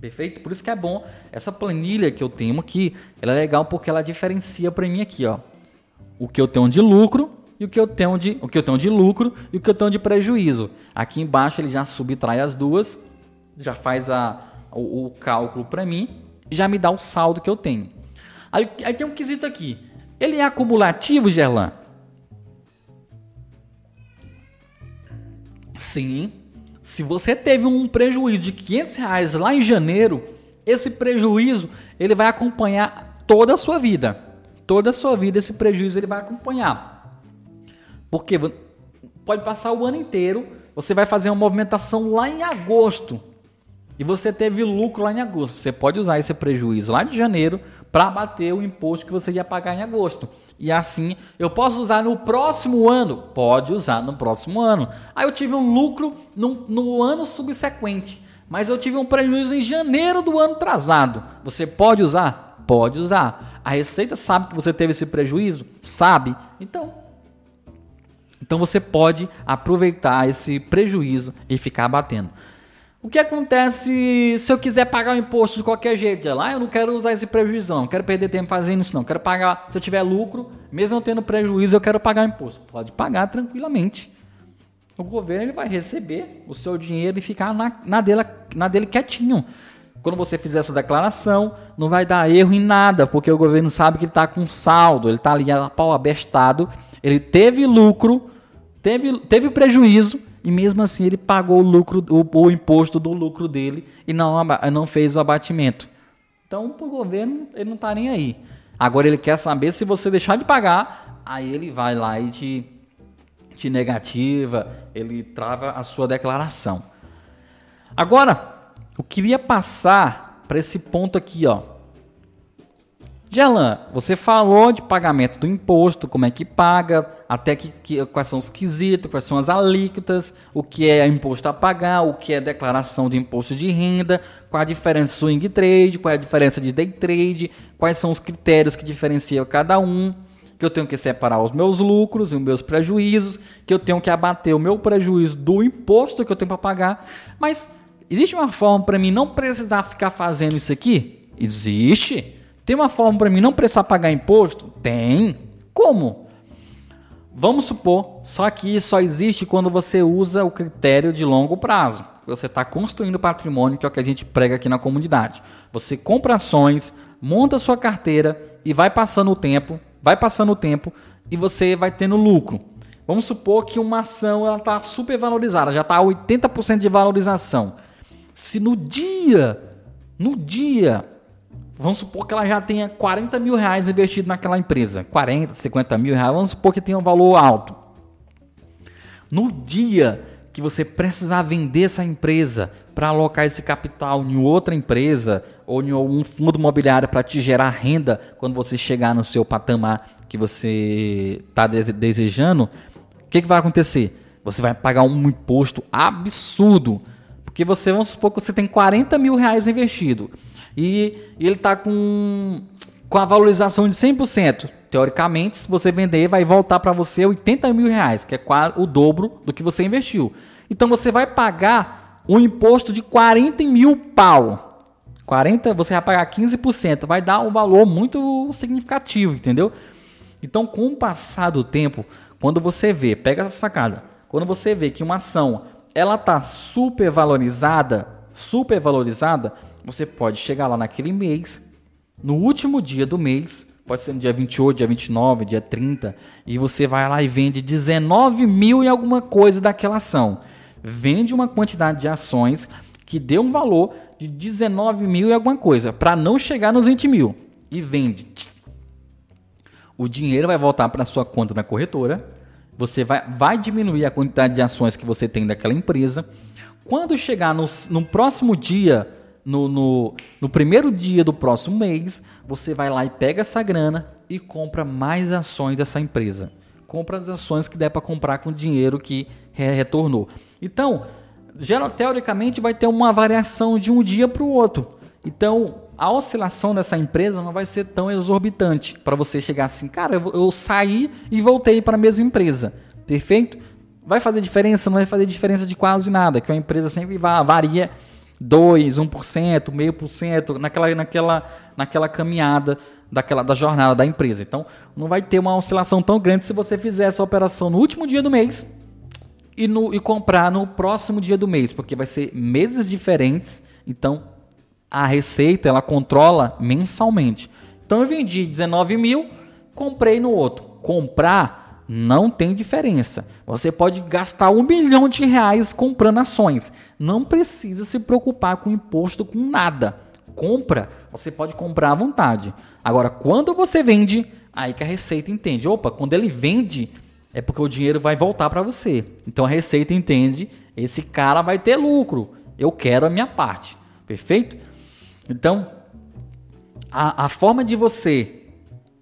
Perfeito? 0.00 0.40
Por 0.40 0.52
isso 0.52 0.62
que 0.62 0.70
é 0.70 0.76
bom. 0.76 1.06
Essa 1.32 1.50
planilha 1.50 2.10
que 2.10 2.22
eu 2.22 2.28
tenho 2.28 2.58
aqui, 2.60 2.94
ela 3.20 3.32
é 3.32 3.34
legal 3.34 3.64
porque 3.64 3.90
ela 3.90 4.02
diferencia 4.02 4.70
para 4.70 4.88
mim 4.88 5.00
aqui, 5.00 5.26
ó. 5.26 5.38
O 6.18 6.28
que 6.28 6.40
eu 6.40 6.48
tenho 6.48 6.68
de 6.68 6.80
lucro 6.80 7.30
e 7.58 7.64
o 7.64 7.68
que 7.68 7.78
eu 7.78 7.86
tenho 7.86 8.16
de, 8.16 8.38
o 8.40 8.48
que 8.48 8.56
eu 8.58 8.62
tenho 8.62 8.78
de 8.78 8.88
lucro 8.88 9.34
e 9.52 9.56
o 9.56 9.60
que 9.60 9.68
eu 9.68 9.74
tenho 9.74 9.90
de 9.90 9.98
prejuízo. 9.98 10.70
Aqui 10.94 11.20
embaixo 11.20 11.60
ele 11.60 11.70
já 11.70 11.84
subtrai 11.84 12.40
as 12.40 12.54
duas, 12.54 12.98
já 13.56 13.74
faz 13.74 14.08
a, 14.08 14.40
o, 14.70 15.06
o 15.06 15.10
cálculo 15.10 15.64
para 15.64 15.84
mim 15.84 16.22
e 16.50 16.54
já 16.54 16.68
me 16.68 16.78
dá 16.78 16.90
o 16.90 16.98
saldo 16.98 17.40
que 17.40 17.50
eu 17.50 17.56
tenho. 17.56 17.88
Aí, 18.50 18.68
aí 18.84 18.94
tem 18.94 19.06
um 19.06 19.14
quesito 19.14 19.44
aqui. 19.44 19.78
Ele 20.20 20.36
é 20.36 20.44
acumulativo, 20.44 21.30
Gerlan? 21.30 21.72
Sim, 25.76 26.32
se 26.88 27.02
você 27.02 27.36
teve 27.36 27.66
um 27.66 27.86
prejuízo 27.86 28.38
de 28.38 28.50
500 28.50 28.96
reais 28.96 29.34
lá 29.34 29.54
em 29.54 29.60
janeiro, 29.60 30.24
esse 30.64 30.88
prejuízo 30.88 31.68
ele 32.00 32.14
vai 32.14 32.26
acompanhar 32.28 33.22
toda 33.26 33.52
a 33.52 33.58
sua 33.58 33.78
vida. 33.78 34.18
Toda 34.66 34.88
a 34.88 34.92
sua 34.94 35.14
vida 35.14 35.36
esse 35.36 35.52
prejuízo 35.52 35.98
ele 35.98 36.06
vai 36.06 36.18
acompanhar. 36.18 37.22
Porque 38.10 38.40
pode 39.22 39.44
passar 39.44 39.70
o 39.74 39.84
ano 39.84 39.98
inteiro, 39.98 40.48
você 40.74 40.94
vai 40.94 41.04
fazer 41.04 41.28
uma 41.28 41.36
movimentação 41.36 42.14
lá 42.14 42.26
em 42.26 42.42
agosto 42.42 43.20
e 43.98 44.02
você 44.02 44.32
teve 44.32 44.64
lucro 44.64 45.02
lá 45.02 45.12
em 45.12 45.20
agosto. 45.20 45.58
Você 45.58 45.70
pode 45.70 46.00
usar 46.00 46.18
esse 46.18 46.32
prejuízo 46.32 46.92
lá 46.92 47.02
de 47.02 47.18
janeiro 47.18 47.60
para 47.90 48.10
bater 48.10 48.52
o 48.52 48.62
imposto 48.62 49.06
que 49.06 49.12
você 49.12 49.32
ia 49.32 49.44
pagar 49.44 49.74
em 49.74 49.82
agosto. 49.82 50.28
E 50.58 50.70
assim, 50.72 51.16
eu 51.38 51.48
posso 51.48 51.80
usar 51.80 52.02
no 52.02 52.16
próximo 52.16 52.88
ano? 52.88 53.16
Pode 53.16 53.72
usar 53.72 54.02
no 54.02 54.14
próximo 54.16 54.60
ano. 54.60 54.88
Aí 55.14 55.26
eu 55.26 55.32
tive 55.32 55.54
um 55.54 55.72
lucro 55.72 56.14
no, 56.36 56.66
no 56.68 57.02
ano 57.02 57.24
subsequente, 57.24 58.22
mas 58.48 58.68
eu 58.68 58.78
tive 58.78 58.96
um 58.96 59.04
prejuízo 59.04 59.54
em 59.54 59.62
janeiro 59.62 60.22
do 60.22 60.38
ano 60.38 60.54
atrasado. 60.54 61.22
Você 61.44 61.66
pode 61.66 62.02
usar? 62.02 62.64
Pode 62.66 62.98
usar. 62.98 63.60
A 63.64 63.70
Receita 63.70 64.16
sabe 64.16 64.48
que 64.48 64.54
você 64.54 64.72
teve 64.72 64.90
esse 64.90 65.06
prejuízo? 65.06 65.64
Sabe. 65.80 66.34
Então, 66.60 66.92
então 68.42 68.58
você 68.58 68.80
pode 68.80 69.28
aproveitar 69.46 70.28
esse 70.28 70.58
prejuízo 70.58 71.34
e 71.48 71.58
ficar 71.58 71.88
batendo. 71.88 72.30
O 73.00 73.08
que 73.08 73.18
acontece 73.18 74.36
se 74.40 74.52
eu 74.52 74.58
quiser 74.58 74.86
pagar 74.86 75.14
o 75.14 75.16
imposto 75.16 75.58
de 75.58 75.62
qualquer 75.62 75.96
jeito? 75.96 76.28
Lá 76.34 76.48
ah, 76.48 76.52
eu 76.52 76.60
não 76.60 76.66
quero 76.66 76.96
usar 76.96 77.12
esse 77.12 77.28
prejuízo, 77.28 77.72
não. 77.72 77.86
quero 77.86 78.02
perder 78.02 78.28
tempo 78.28 78.48
fazendo 78.48 78.80
isso, 78.80 78.94
não. 78.94 79.04
Quero 79.04 79.20
pagar, 79.20 79.66
se 79.68 79.78
eu 79.78 79.80
tiver 79.80 80.02
lucro, 80.02 80.50
mesmo 80.70 80.96
eu 80.96 81.00
tendo 81.00 81.22
prejuízo, 81.22 81.76
eu 81.76 81.80
quero 81.80 82.00
pagar 82.00 82.26
o 82.26 82.28
imposto. 82.28 82.60
Pode 82.62 82.90
pagar 82.90 83.28
tranquilamente. 83.28 84.12
O 84.96 85.04
governo 85.04 85.44
ele 85.44 85.52
vai 85.52 85.68
receber 85.68 86.44
o 86.48 86.54
seu 86.54 86.76
dinheiro 86.76 87.20
e 87.20 87.22
ficar 87.22 87.54
na, 87.54 87.72
na, 87.84 88.00
dele, 88.00 88.24
na 88.56 88.66
dele 88.66 88.84
quietinho. 88.84 89.44
Quando 90.02 90.16
você 90.16 90.36
fizer 90.36 90.58
essa 90.58 90.72
declaração, 90.72 91.54
não 91.76 91.88
vai 91.88 92.04
dar 92.04 92.28
erro 92.28 92.52
em 92.52 92.60
nada, 92.60 93.06
porque 93.06 93.30
o 93.30 93.38
governo 93.38 93.70
sabe 93.70 93.98
que 93.98 94.06
ele 94.06 94.10
está 94.10 94.26
com 94.26 94.46
saldo, 94.48 95.08
ele 95.08 95.16
está 95.16 95.32
ali 95.32 95.50
a 95.52 95.70
pau 95.70 95.92
abestado, 95.92 96.68
ele 97.00 97.20
teve 97.20 97.64
lucro, 97.64 98.28
teve, 98.82 99.20
teve 99.20 99.50
prejuízo, 99.50 100.18
e 100.42 100.50
mesmo 100.50 100.82
assim 100.82 101.04
ele 101.06 101.16
pagou 101.16 101.58
o 101.58 101.62
lucro, 101.62 102.04
o, 102.10 102.44
o 102.44 102.50
imposto 102.50 102.98
do 102.98 103.12
lucro 103.12 103.48
dele 103.48 103.86
e 104.06 104.12
não, 104.12 104.42
não 104.72 104.86
fez 104.86 105.16
o 105.16 105.20
abatimento. 105.20 105.88
Então, 106.46 106.70
para 106.70 106.86
o 106.86 106.90
governo, 106.90 107.48
ele 107.54 107.68
não 107.68 107.74
está 107.74 107.94
nem 107.94 108.08
aí. 108.08 108.36
Agora 108.78 109.06
ele 109.06 109.18
quer 109.18 109.36
saber 109.36 109.72
se 109.72 109.84
você 109.84 110.10
deixar 110.10 110.36
de 110.36 110.44
pagar, 110.44 111.20
aí 111.26 111.52
ele 111.52 111.70
vai 111.70 111.94
lá 111.94 112.18
e 112.18 112.30
te, 112.30 112.66
te 113.56 113.68
negativa, 113.68 114.66
ele 114.94 115.22
trava 115.22 115.72
a 115.72 115.82
sua 115.82 116.06
declaração. 116.08 116.82
Agora, 117.96 118.72
eu 118.96 119.04
queria 119.04 119.38
passar 119.38 120.44
para 120.46 120.58
esse 120.58 120.78
ponto 120.78 121.18
aqui, 121.18 121.46
ó. 121.46 121.77
Gelan, 123.30 123.78
você 123.92 124.16
falou 124.16 124.72
de 124.72 124.80
pagamento 124.80 125.38
do 125.38 125.46
imposto, 125.46 126.08
como 126.08 126.24
é 126.24 126.30
que 126.30 126.46
paga, 126.46 127.06
até 127.28 127.54
que, 127.54 127.70
que, 127.82 128.06
quais 128.06 128.26
são 128.26 128.38
os 128.38 128.48
quesitos, 128.48 129.10
quais 129.10 129.24
são 129.24 129.36
as 129.36 129.50
alíquotas, 129.50 130.32
o 130.54 130.62
que 130.62 130.88
é 130.88 131.06
imposto 131.06 131.46
a 131.46 131.52
pagar, 131.52 132.00
o 132.02 132.14
que 132.14 132.32
é 132.32 132.40
declaração 132.40 133.10
de 133.10 133.18
imposto 133.18 133.54
de 133.54 133.70
renda, 133.70 134.22
qual 134.50 134.62
a 134.62 134.64
diferença 134.64 135.14
swing 135.14 135.46
trade, 135.50 135.98
qual 135.98 136.12
é 136.12 136.14
a 136.14 136.18
diferença 136.18 136.58
de 136.58 136.72
day 136.72 136.86
trade, 136.86 137.50
quais 137.76 137.98
são 137.98 138.10
os 138.10 138.18
critérios 138.18 138.74
que 138.74 138.84
diferenciam 138.84 139.44
cada 139.44 139.78
um, 139.78 140.14
que 140.58 140.64
eu 140.64 140.70
tenho 140.70 140.86
que 140.86 140.96
separar 140.96 141.42
os 141.42 141.52
meus 141.52 141.80
lucros 141.80 142.32
e 142.32 142.36
os 142.36 142.40
meus 142.40 142.62
prejuízos, 142.62 143.38
que 143.66 143.74
eu 143.74 143.78
tenho 143.78 144.00
que 144.00 144.08
abater 144.08 144.54
o 144.54 144.58
meu 144.58 144.78
prejuízo 144.78 145.36
do 145.36 145.62
imposto 145.62 146.24
que 146.24 146.32
eu 146.32 146.36
tenho 146.36 146.48
para 146.48 146.58
pagar. 146.58 147.06
Mas 147.38 147.68
existe 148.08 148.34
uma 148.34 148.50
forma 148.50 148.86
para 148.86 148.98
mim 148.98 149.10
não 149.10 149.26
precisar 149.28 149.82
ficar 149.82 150.10
fazendo 150.10 150.56
isso 150.56 150.72
aqui? 150.72 151.28
Existe. 151.38 152.37
Tem 152.68 152.76
uma 152.76 152.90
forma 152.90 153.18
para 153.18 153.30
mim 153.30 153.40
não 153.40 153.50
precisar 153.50 153.82
pagar 153.82 154.12
imposto? 154.12 154.66
Tem. 154.82 155.38
Como? 155.72 156.26
Vamos 157.34 157.64
supor, 157.64 158.20
só 158.22 158.50
que 158.50 158.76
isso 158.76 158.88
só 158.88 159.00
existe 159.00 159.46
quando 159.46 159.70
você 159.70 160.02
usa 160.02 160.44
o 160.44 160.50
critério 160.50 161.10
de 161.10 161.24
longo 161.24 161.56
prazo. 161.56 162.04
Você 162.26 162.44
está 162.44 162.66
construindo 162.66 163.18
patrimônio, 163.18 163.78
que 163.78 163.86
é 163.86 163.88
o 163.88 163.90
que 163.90 164.00
a 164.00 164.04
gente 164.04 164.22
prega 164.22 164.56
aqui 164.56 164.68
na 164.68 164.78
comunidade. 164.78 165.42
Você 165.72 165.96
compra 165.96 166.34
ações, 166.34 166.92
monta 167.22 167.58
sua 167.58 167.74
carteira 167.74 168.60
e 168.62 168.74
vai 168.74 168.90
passando 168.90 169.30
o 169.30 169.36
tempo, 169.36 169.80
vai 170.02 170.18
passando 170.18 170.52
o 170.52 170.56
tempo 170.56 170.92
e 171.30 171.38
você 171.38 171.74
vai 171.74 171.90
tendo 171.90 172.16
lucro. 172.16 172.60
Vamos 173.06 173.24
supor 173.24 173.64
que 173.64 173.80
uma 173.80 174.00
ação 174.00 174.54
está 174.58 174.78
super 174.80 175.16
valorizada, 175.16 175.72
já 175.72 175.80
está 175.80 175.96
a 175.96 176.04
80% 176.04 176.76
de 176.76 176.88
valorização. 176.90 177.76
Se 178.34 178.60
no 178.60 178.76
dia, 178.76 179.58
no 180.18 180.36
dia 180.36 181.16
Vamos 181.78 181.98
supor 181.98 182.26
que 182.26 182.34
ela 182.34 182.44
já 182.44 182.60
tenha 182.60 182.88
40 182.88 183.38
mil 183.38 183.54
reais 183.54 183.88
investido 183.88 184.26
naquela 184.26 184.58
empresa. 184.58 185.04
40, 185.04 185.54
50 185.54 185.96
mil 185.96 186.12
reais. 186.12 186.32
Vamos 186.32 186.50
supor 186.50 186.74
que 186.74 186.80
tenha 186.80 186.98
um 186.98 187.02
valor 187.02 187.36
alto. 187.36 187.74
No 189.30 189.52
dia 189.52 190.24
que 190.52 190.60
você 190.60 190.84
precisar 190.84 191.42
vender 191.42 191.84
essa 191.84 192.02
empresa 192.02 192.72
para 192.96 193.08
alocar 193.08 193.44
esse 193.44 193.62
capital 193.62 194.24
em 194.24 194.36
outra 194.36 194.74
empresa 194.74 195.44
ou 195.64 195.80
em 195.80 195.92
um 195.92 196.24
fundo 196.24 196.58
imobiliário 196.58 197.08
para 197.08 197.22
te 197.22 197.40
gerar 197.40 197.70
renda 197.70 198.20
quando 198.38 198.54
você 198.54 198.76
chegar 198.76 199.14
no 199.14 199.22
seu 199.22 199.44
patamar 199.44 200.18
que 200.28 200.36
você 200.36 201.44
está 201.48 201.68
desejando, 201.68 202.64
o 202.64 203.28
que, 203.30 203.40
que 203.40 203.46
vai 203.46 203.58
acontecer? 203.58 204.20
Você 204.42 204.60
vai 204.60 204.74
pagar 204.74 205.04
um 205.04 205.28
imposto 205.28 205.84
absurdo. 205.92 207.00
Porque 207.44 207.64
você, 207.64 207.92
vamos 207.92 208.08
supor 208.08 208.32
que 208.32 208.40
você 208.40 208.52
tem 208.52 208.66
40 208.66 209.16
mil 209.16 209.36
reais 209.36 209.68
investido 209.68 210.28
e, 210.80 211.34
ele 211.40 211.56
está 211.56 211.74
com, 211.74 212.62
com 213.08 213.18
a 213.18 213.24
valorização 213.24 213.88
de 213.88 213.96
100%. 213.96 214.70
Teoricamente, 214.88 215.58
se 215.58 215.68
você 215.68 215.90
vender, 215.90 216.28
vai 216.28 216.44
voltar 216.44 216.78
para 216.78 216.92
você 216.92 217.26
80 217.26 217.72
mil 217.74 217.88
reais, 217.88 218.24
que 218.24 218.36
é 218.36 218.40
o 218.76 218.86
dobro 218.86 219.42
do 219.44 219.52
que 219.52 219.60
você 219.60 219.82
investiu. 219.82 220.32
Então 220.70 220.86
você 220.86 221.10
vai 221.10 221.26
pagar 221.26 222.22
um 222.28 222.38
imposto 222.38 222.92
de 222.92 223.02
40 223.02 223.64
mil 223.64 223.96
pau. 223.96 224.84
40, 225.26 225.74
você 225.74 225.94
vai 225.94 226.02
pagar 226.02 226.30
15%, 226.30 227.06
vai 227.06 227.20
dar 227.20 227.40
um 227.40 227.50
valor 227.50 227.84
muito 227.84 228.48
significativo, 228.52 229.34
entendeu? 229.34 229.72
Então, 230.42 230.64
com 230.64 230.86
o 230.86 230.96
passar 230.96 231.50
do 231.50 231.64
tempo, 231.64 232.06
quando 232.40 232.60
você 232.60 232.92
vê, 232.92 233.16
pega 233.16 233.42
essa 233.42 233.58
sacada, 233.58 234.04
quando 234.28 234.46
você 234.46 234.74
vê 234.76 234.90
que 234.90 235.02
uma 235.02 235.16
ação 235.16 235.64
ela 235.94 236.16
tá 236.16 236.40
super 236.40 237.10
valorizada, 237.10 238.06
super 238.32 238.80
valorizada, 238.80 239.52
você 239.88 240.04
pode 240.04 240.38
chegar 240.38 240.66
lá 240.66 240.76
naquele 240.76 241.10
mês, 241.10 241.62
no 242.22 242.34
último 242.34 242.82
dia 242.82 243.06
do 243.06 243.16
mês, 243.16 243.66
pode 243.86 244.02
ser 244.02 244.12
no 244.12 244.18
dia 244.18 244.34
28, 244.34 244.76
dia 244.76 244.86
29, 244.86 245.46
dia 245.46 245.60
30, 245.62 246.14
e 246.46 246.58
você 246.58 246.86
vai 246.86 247.08
lá 247.08 247.22
e 247.22 247.26
vende 247.26 247.62
19 247.62 248.46
mil 248.46 248.84
em 248.84 248.88
alguma 248.88 249.22
coisa 249.22 249.62
daquela 249.62 249.96
ação. 249.96 250.40
Vende 250.82 251.32
uma 251.32 251.48
quantidade 251.48 252.02
de 252.02 252.08
ações 252.08 252.68
que 253.06 253.18
dê 253.18 253.38
um 253.38 253.50
valor 253.50 253.94
de 254.18 254.28
19 254.28 255.06
mil 255.06 255.30
e 255.30 255.32
alguma 255.32 255.56
coisa, 255.56 255.90
para 255.90 256.14
não 256.14 256.38
chegar 256.38 256.70
nos 256.70 256.84
20 256.84 257.08
mil. 257.08 257.34
E 257.70 257.80
vende. 257.80 258.28
O 259.96 260.06
dinheiro 260.06 260.48
vai 260.48 260.58
voltar 260.58 260.90
para 260.90 261.04
sua 261.06 261.24
conta 261.24 261.54
da 261.54 261.64
corretora. 261.64 262.28
Você 262.76 263.04
vai, 263.04 263.26
vai 263.38 263.56
diminuir 263.56 264.04
a 264.04 264.10
quantidade 264.10 264.54
de 264.54 264.60
ações 264.60 264.96
que 264.96 265.06
você 265.06 265.26
tem 265.26 265.46
daquela 265.46 265.72
empresa. 265.72 266.28
Quando 266.84 267.16
chegar 267.16 267.54
no, 267.54 267.66
no 267.90 268.04
próximo 268.04 268.54
dia 268.54 269.17
no, 269.48 269.66
no, 269.66 270.14
no 270.42 270.48
primeiro 270.50 270.92
dia 270.92 271.24
do 271.24 271.32
próximo 271.32 271.78
mês, 271.78 272.22
você 272.46 272.74
vai 272.74 272.90
lá 272.90 273.06
e 273.06 273.08
pega 273.08 273.40
essa 273.40 273.62
grana 273.62 274.06
e 274.28 274.38
compra 274.38 274.84
mais 274.84 275.32
ações 275.32 275.74
dessa 275.74 275.98
empresa. 275.98 276.52
Compra 276.86 277.16
as 277.16 277.30
ações 277.30 277.66
que 277.66 277.78
der 277.78 277.88
para 277.88 278.02
comprar 278.02 278.38
com 278.38 278.50
o 278.50 278.52
dinheiro 278.52 279.00
que 279.00 279.26
retornou. 279.50 280.28
Então, 280.60 281.06
geral, 281.58 281.88
teoricamente 281.88 282.60
vai 282.60 282.74
ter 282.74 282.86
uma 282.86 283.10
variação 283.10 283.78
de 283.78 283.90
um 283.90 284.02
dia 284.02 284.28
para 284.28 284.42
o 284.42 284.50
outro. 284.50 284.98
Então, 285.24 285.76
a 285.96 286.12
oscilação 286.12 286.74
dessa 286.74 286.98
empresa 286.98 287.40
não 287.40 287.52
vai 287.52 287.64
ser 287.64 287.86
tão 287.86 288.10
exorbitante 288.10 288.98
para 288.98 289.16
você 289.16 289.40
chegar 289.40 289.64
assim, 289.64 289.88
cara, 289.88 290.16
eu, 290.16 290.30
eu 290.34 290.50
saí 290.50 291.10
e 291.30 291.40
voltei 291.40 291.80
para 291.80 291.94
a 291.94 291.98
mesma 291.98 292.22
empresa. 292.22 292.74
Perfeito? 293.06 293.56
Vai 294.06 294.20
fazer 294.20 294.42
diferença? 294.42 294.90
Não 294.90 294.96
vai 294.96 295.06
fazer 295.06 295.24
diferença 295.24 295.64
de 295.64 295.74
quase 295.74 296.10
nada, 296.10 296.38
que 296.38 296.52
a 296.52 296.54
empresa 296.54 296.90
sempre 296.90 297.16
varia 297.16 297.90
2, 298.40 298.98
1%, 298.98 299.72
meio 299.72 299.92
por 299.92 300.08
cento 300.08 300.58
naquela, 300.58 300.94
naquela, 300.94 301.72
naquela 301.76 302.08
caminhada 302.08 302.78
daquela, 303.10 303.42
da 303.42 303.54
jornada 303.54 303.94
da 303.94 304.06
empresa. 304.06 304.42
Então, 304.42 304.66
não 304.96 305.08
vai 305.08 305.22
ter 305.22 305.38
uma 305.38 305.56
oscilação 305.56 306.02
tão 306.02 306.18
grande 306.18 306.44
se 306.44 306.52
você 306.52 306.76
fizer 306.76 307.04
essa 307.04 307.22
operação 307.22 307.70
no 307.70 307.78
último 307.78 308.06
dia 308.06 308.22
do 308.22 308.30
mês 308.30 308.66
e, 309.56 309.66
no, 309.66 309.94
e 309.94 309.98
comprar 309.98 310.52
no 310.52 310.66
próximo 310.66 311.20
dia 311.20 311.36
do 311.36 311.48
mês, 311.48 311.72
porque 311.72 311.96
vai 311.96 312.06
ser 312.06 312.30
meses 312.34 312.88
diferentes. 312.88 313.62
Então, 313.86 314.22
a 314.90 315.06
receita 315.06 315.68
ela 315.68 315.82
controla 315.82 316.56
mensalmente. 316.60 317.50
Então, 317.84 318.02
eu 318.02 318.06
vendi 318.06 318.46
19 318.46 318.96
mil, 318.96 319.30
comprei 319.74 320.20
no 320.20 320.30
outro. 320.30 320.64
Comprar 320.82 321.57
Não 321.88 322.28
tem 322.28 322.54
diferença. 322.54 323.26
Você 323.46 323.72
pode 323.72 324.02
gastar 324.02 324.50
um 324.50 324.62
milhão 324.62 325.08
de 325.08 325.24
reais 325.24 325.72
comprando 325.72 326.18
ações. 326.18 326.70
Não 326.98 327.24
precisa 327.24 327.86
se 327.86 327.98
preocupar 327.98 328.58
com 328.58 328.70
imposto, 328.70 329.24
com 329.24 329.38
nada. 329.38 329.98
Compra, 330.34 330.90
você 331.10 331.30
pode 331.30 331.54
comprar 331.54 331.92
à 331.92 331.94
vontade. 331.94 332.52
Agora, 332.84 333.08
quando 333.08 333.54
você 333.54 333.82
vende, 333.82 334.26
aí 334.52 334.74
que 334.74 334.84
a 334.84 334.86
Receita 334.86 335.30
entende. 335.30 335.66
Opa, 335.66 335.90
quando 335.90 336.12
ele 336.12 336.28
vende, 336.28 336.90
é 337.32 337.40
porque 337.40 337.62
o 337.62 337.68
dinheiro 337.68 337.98
vai 337.98 338.14
voltar 338.14 338.50
para 338.50 338.62
você. 338.62 339.04
Então 339.26 339.46
a 339.46 339.48
Receita 339.48 339.94
entende, 339.94 340.50
esse 340.76 341.00
cara 341.00 341.40
vai 341.40 341.58
ter 341.58 341.76
lucro. 341.76 342.34
Eu 342.58 342.70
quero 342.70 343.06
a 343.06 343.10
minha 343.10 343.26
parte. 343.26 343.78
Perfeito? 344.06 344.56
Então, 345.28 345.70
a, 346.90 347.24
a 347.24 347.28
forma 347.28 347.64
de 347.64 347.76
você 347.76 348.37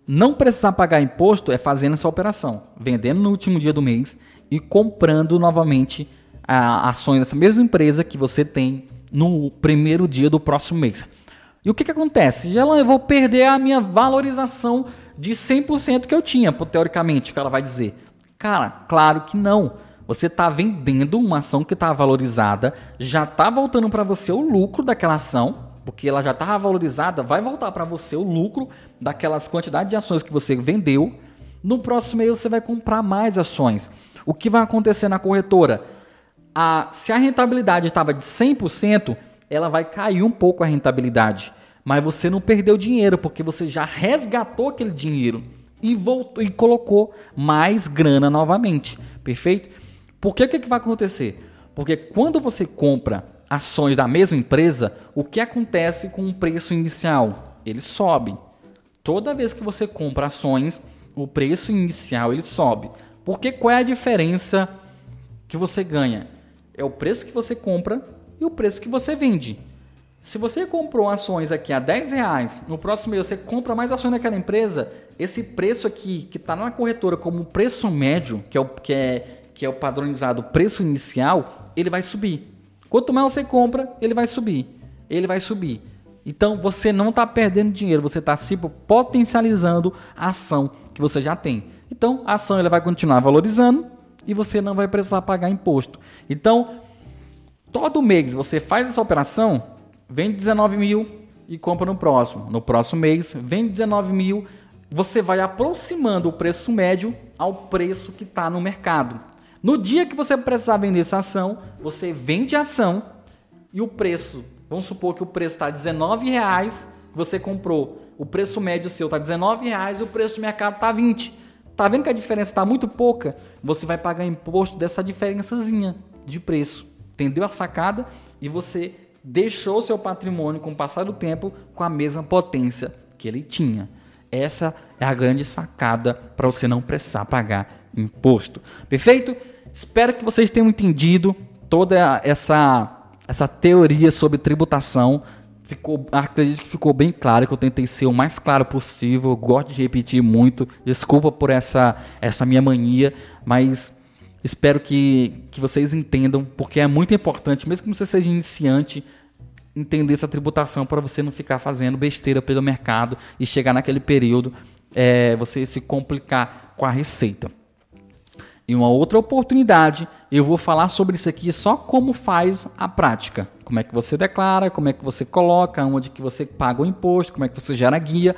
não 0.06 0.34
precisar 0.34 0.72
pagar 0.72 1.00
imposto 1.00 1.50
é 1.50 1.58
fazendo 1.58 1.94
essa 1.94 2.08
operação, 2.08 2.62
vendendo 2.78 3.20
no 3.20 3.30
último 3.30 3.58
dia 3.58 3.72
do 3.72 3.82
mês 3.82 4.16
e 4.50 4.60
comprando 4.60 5.38
novamente 5.38 6.08
a, 6.46 6.88
ações 6.88 7.18
dessa 7.18 7.34
mesma 7.34 7.62
empresa 7.62 8.04
que 8.04 8.16
você 8.16 8.44
tem 8.44 8.84
no 9.10 9.50
primeiro 9.50 10.06
dia 10.06 10.30
do 10.30 10.38
próximo 10.38 10.78
mês. 10.78 11.04
E 11.64 11.70
o 11.70 11.74
que, 11.74 11.82
que 11.82 11.90
acontece? 11.90 12.52
Já 12.52 12.60
eu 12.60 12.84
vou 12.84 13.00
perder 13.00 13.46
a 13.46 13.58
minha 13.58 13.80
valorização 13.80 14.86
de 15.18 15.32
100% 15.32 16.06
que 16.06 16.14
eu 16.14 16.22
tinha, 16.22 16.52
teoricamente, 16.52 17.32
que 17.32 17.38
ela 17.38 17.50
vai 17.50 17.62
dizer. 17.62 17.94
Cara, 18.38 18.70
claro 18.86 19.22
que 19.22 19.36
não. 19.36 19.72
Você 20.06 20.28
está 20.28 20.48
vendendo 20.48 21.18
uma 21.18 21.38
ação 21.38 21.64
que 21.64 21.74
está 21.74 21.92
valorizada, 21.92 22.72
já 22.98 23.24
está 23.24 23.50
voltando 23.50 23.88
para 23.88 24.04
você 24.04 24.30
o 24.30 24.40
lucro 24.40 24.84
daquela 24.84 25.14
ação, 25.14 25.65
porque 25.86 26.08
ela 26.08 26.20
já 26.20 26.32
estava 26.32 26.58
valorizada, 26.58 27.22
vai 27.22 27.40
voltar 27.40 27.70
para 27.70 27.84
você 27.84 28.16
o 28.16 28.22
lucro 28.24 28.68
daquelas 29.00 29.46
quantidades 29.46 29.88
de 29.88 29.94
ações 29.94 30.20
que 30.20 30.32
você 30.32 30.56
vendeu. 30.56 31.14
No 31.62 31.78
próximo 31.78 32.18
mês 32.18 32.30
você 32.30 32.48
vai 32.48 32.60
comprar 32.60 33.04
mais 33.04 33.38
ações. 33.38 33.88
O 34.26 34.34
que 34.34 34.50
vai 34.50 34.62
acontecer 34.62 35.08
na 35.08 35.20
corretora? 35.20 35.84
A, 36.52 36.88
se 36.90 37.12
a 37.12 37.16
rentabilidade 37.16 37.86
estava 37.86 38.12
de 38.12 38.24
100%, 38.24 39.16
ela 39.48 39.68
vai 39.68 39.84
cair 39.84 40.24
um 40.24 40.30
pouco 40.30 40.64
a 40.64 40.66
rentabilidade. 40.66 41.52
Mas 41.84 42.02
você 42.02 42.28
não 42.28 42.40
perdeu 42.40 42.76
dinheiro, 42.76 43.16
porque 43.16 43.44
você 43.44 43.68
já 43.68 43.84
resgatou 43.84 44.70
aquele 44.70 44.90
dinheiro 44.90 45.44
e 45.80 45.94
voltou 45.94 46.42
e 46.42 46.50
colocou 46.50 47.14
mais 47.36 47.86
grana 47.86 48.28
novamente. 48.28 48.98
Perfeito? 49.22 49.68
Por 50.20 50.34
que 50.34 50.42
o 50.42 50.48
que, 50.48 50.58
que 50.58 50.68
vai 50.68 50.80
acontecer? 50.80 51.48
Porque 51.76 51.96
quando 51.96 52.40
você 52.40 52.66
compra 52.66 53.35
ações 53.48 53.96
da 53.96 54.08
mesma 54.08 54.36
empresa, 54.36 54.92
o 55.14 55.24
que 55.24 55.40
acontece 55.40 56.08
com 56.08 56.26
o 56.26 56.34
preço 56.34 56.74
inicial? 56.74 57.60
Ele 57.64 57.80
sobe. 57.80 58.36
Toda 59.02 59.34
vez 59.34 59.52
que 59.52 59.62
você 59.62 59.86
compra 59.86 60.26
ações, 60.26 60.80
o 61.14 61.26
preço 61.26 61.70
inicial 61.70 62.32
ele 62.32 62.42
sobe. 62.42 62.90
Porque 63.24 63.52
qual 63.52 63.72
é 63.72 63.78
a 63.78 63.82
diferença 63.82 64.68
que 65.48 65.56
você 65.56 65.82
ganha? 65.82 66.28
É 66.74 66.84
o 66.84 66.90
preço 66.90 67.24
que 67.24 67.32
você 67.32 67.54
compra 67.54 68.02
e 68.40 68.44
o 68.44 68.50
preço 68.50 68.80
que 68.80 68.88
você 68.88 69.16
vende. 69.16 69.58
Se 70.20 70.38
você 70.38 70.66
comprou 70.66 71.08
ações 71.08 71.52
aqui 71.52 71.72
a 71.72 71.78
10 71.78 72.10
reais, 72.10 72.60
no 72.66 72.76
próximo 72.76 73.12
mês 73.12 73.26
você 73.26 73.36
compra 73.36 73.76
mais 73.76 73.92
ações 73.92 74.10
daquela 74.10 74.36
empresa, 74.36 74.92
esse 75.18 75.42
preço 75.42 75.86
aqui 75.86 76.28
que 76.30 76.36
está 76.36 76.56
na 76.56 76.70
corretora 76.70 77.16
como 77.16 77.44
preço 77.44 77.88
médio, 77.90 78.44
que 78.50 78.58
é, 78.58 78.60
o, 78.60 78.64
que, 78.64 78.92
é, 78.92 79.40
que 79.54 79.64
é 79.64 79.68
o 79.68 79.72
padronizado 79.72 80.42
preço 80.42 80.82
inicial, 80.82 81.72
ele 81.76 81.88
vai 81.88 82.02
subir. 82.02 82.55
Quanto 82.96 83.12
mais 83.12 83.30
você 83.30 83.44
compra, 83.44 83.92
ele 84.00 84.14
vai 84.14 84.26
subir. 84.26 84.66
Ele 85.10 85.26
vai 85.26 85.38
subir. 85.38 85.82
Então 86.24 86.62
você 86.62 86.94
não 86.94 87.10
está 87.10 87.26
perdendo 87.26 87.70
dinheiro, 87.70 88.00
você 88.00 88.20
está 88.20 88.34
se 88.34 88.56
potencializando 88.56 89.92
a 90.16 90.28
ação 90.28 90.70
que 90.94 91.00
você 91.02 91.20
já 91.20 91.36
tem. 91.36 91.64
Então 91.90 92.22
a 92.24 92.32
ação 92.32 92.58
ele 92.58 92.70
vai 92.70 92.80
continuar 92.80 93.20
valorizando 93.20 93.84
e 94.26 94.32
você 94.32 94.62
não 94.62 94.74
vai 94.74 94.88
precisar 94.88 95.20
pagar 95.20 95.50
imposto. 95.50 96.00
Então 96.26 96.80
todo 97.70 98.00
mês 98.00 98.32
você 98.32 98.60
faz 98.60 98.88
essa 98.88 99.02
operação, 99.02 99.62
vende 100.08 100.38
19 100.38 100.78
mil 100.78 101.06
e 101.46 101.58
compra 101.58 101.84
no 101.84 101.96
próximo. 101.96 102.48
No 102.50 102.62
próximo 102.62 103.02
mês 103.02 103.36
vende 103.38 103.72
19 103.72 104.10
mil, 104.14 104.46
você 104.90 105.20
vai 105.20 105.40
aproximando 105.40 106.30
o 106.30 106.32
preço 106.32 106.72
médio 106.72 107.14
ao 107.38 107.52
preço 107.52 108.10
que 108.12 108.24
está 108.24 108.48
no 108.48 108.58
mercado. 108.58 109.35
No 109.62 109.78
dia 109.78 110.06
que 110.06 110.14
você 110.14 110.36
precisar 110.36 110.76
vender 110.76 111.00
essa 111.00 111.18
ação, 111.18 111.58
você 111.80 112.12
vende 112.12 112.54
a 112.54 112.60
ação 112.60 113.02
e 113.72 113.80
o 113.80 113.88
preço, 113.88 114.44
vamos 114.68 114.84
supor 114.84 115.14
que 115.14 115.22
o 115.22 115.26
preço 115.26 115.54
está 115.54 115.66
R$19,00, 115.66 116.86
você 117.14 117.38
comprou, 117.38 118.02
o 118.18 118.24
preço 118.24 118.60
médio 118.60 118.90
seu 118.90 119.06
está 119.06 119.16
R$19,00 119.16 120.00
e 120.00 120.02
o 120.02 120.06
preço 120.06 120.36
do 120.36 120.42
mercado 120.42 120.74
está 120.74 120.92
20. 120.92 121.32
Tá 121.76 121.88
vendo 121.88 122.04
que 122.04 122.08
a 122.08 122.14
diferença 122.14 122.50
está 122.50 122.64
muito 122.64 122.88
pouca? 122.88 123.36
Você 123.62 123.84
vai 123.84 123.98
pagar 123.98 124.24
imposto 124.24 124.76
dessa 124.76 125.04
diferençazinha 125.04 125.94
de 126.24 126.40
preço. 126.40 126.86
Entendeu 127.12 127.44
a 127.44 127.48
sacada? 127.48 128.06
E 128.40 128.48
você 128.48 128.94
deixou 129.22 129.82
seu 129.82 129.98
patrimônio 129.98 130.60
com 130.60 130.72
o 130.72 130.76
passar 130.76 131.04
do 131.04 131.12
tempo 131.12 131.52
com 131.74 131.82
a 131.82 131.90
mesma 131.90 132.22
potência 132.22 132.94
que 133.18 133.28
ele 133.28 133.42
tinha. 133.42 133.90
Essa 134.30 134.74
é 134.98 135.04
a 135.04 135.12
grande 135.12 135.44
sacada 135.44 136.14
para 136.14 136.46
você 136.46 136.66
não 136.66 136.80
precisar 136.80 137.24
pagar 137.26 137.85
imposto. 137.96 138.60
Perfeito? 138.88 139.36
Espero 139.72 140.14
que 140.14 140.24
vocês 140.24 140.50
tenham 140.50 140.68
entendido 140.68 141.34
toda 141.68 142.20
essa, 142.24 143.10
essa 143.26 143.48
teoria 143.48 144.10
sobre 144.10 144.38
tributação. 144.38 145.22
Ficou, 145.64 146.06
acredito 146.12 146.62
que 146.62 146.68
ficou 146.68 146.92
bem 146.92 147.10
claro, 147.10 147.46
que 147.46 147.52
eu 147.52 147.56
tentei 147.56 147.86
ser 147.86 148.06
o 148.06 148.12
mais 148.12 148.38
claro 148.38 148.64
possível. 148.64 149.30
Eu 149.30 149.36
gosto 149.36 149.72
de 149.72 149.82
repetir 149.82 150.22
muito. 150.22 150.68
Desculpa 150.84 151.32
por 151.32 151.50
essa, 151.50 151.96
essa 152.20 152.46
minha 152.46 152.62
mania, 152.62 153.12
mas 153.44 153.92
espero 154.44 154.78
que, 154.78 155.42
que 155.50 155.60
vocês 155.60 155.92
entendam, 155.92 156.44
porque 156.44 156.80
é 156.80 156.86
muito 156.86 157.12
importante, 157.12 157.68
mesmo 157.68 157.82
que 157.82 157.88
você 157.88 158.06
seja 158.06 158.30
iniciante, 158.30 159.02
entender 159.74 160.14
essa 160.14 160.28
tributação 160.28 160.86
para 160.86 161.00
você 161.00 161.22
não 161.22 161.32
ficar 161.32 161.58
fazendo 161.58 161.98
besteira 161.98 162.40
pelo 162.40 162.62
mercado 162.62 163.18
e 163.38 163.44
chegar 163.44 163.72
naquele 163.72 164.00
período 164.00 164.52
é, 164.94 165.36
você 165.36 165.66
se 165.66 165.80
complicar 165.80 166.72
com 166.76 166.86
a 166.86 166.90
receita. 166.90 167.50
Em 168.68 168.74
uma 168.74 168.88
outra 168.88 169.18
oportunidade, 169.18 170.08
eu 170.30 170.44
vou 170.44 170.56
falar 170.58 170.88
sobre 170.88 171.14
isso 171.14 171.28
aqui 171.28 171.52
só 171.52 171.76
como 171.76 172.12
faz 172.12 172.68
a 172.76 172.88
prática. 172.88 173.48
Como 173.64 173.78
é 173.78 173.82
que 173.82 173.94
você 173.94 174.16
declara, 174.16 174.70
como 174.70 174.88
é 174.88 174.92
que 174.92 175.04
você 175.04 175.24
coloca, 175.24 175.84
onde 175.84 176.10
que 176.10 176.20
você 176.20 176.44
paga 176.44 176.82
o 176.82 176.86
imposto, 176.86 177.32
como 177.32 177.44
é 177.44 177.48
que 177.48 177.60
você 177.60 177.76
gera 177.76 177.98
guia, 177.98 178.34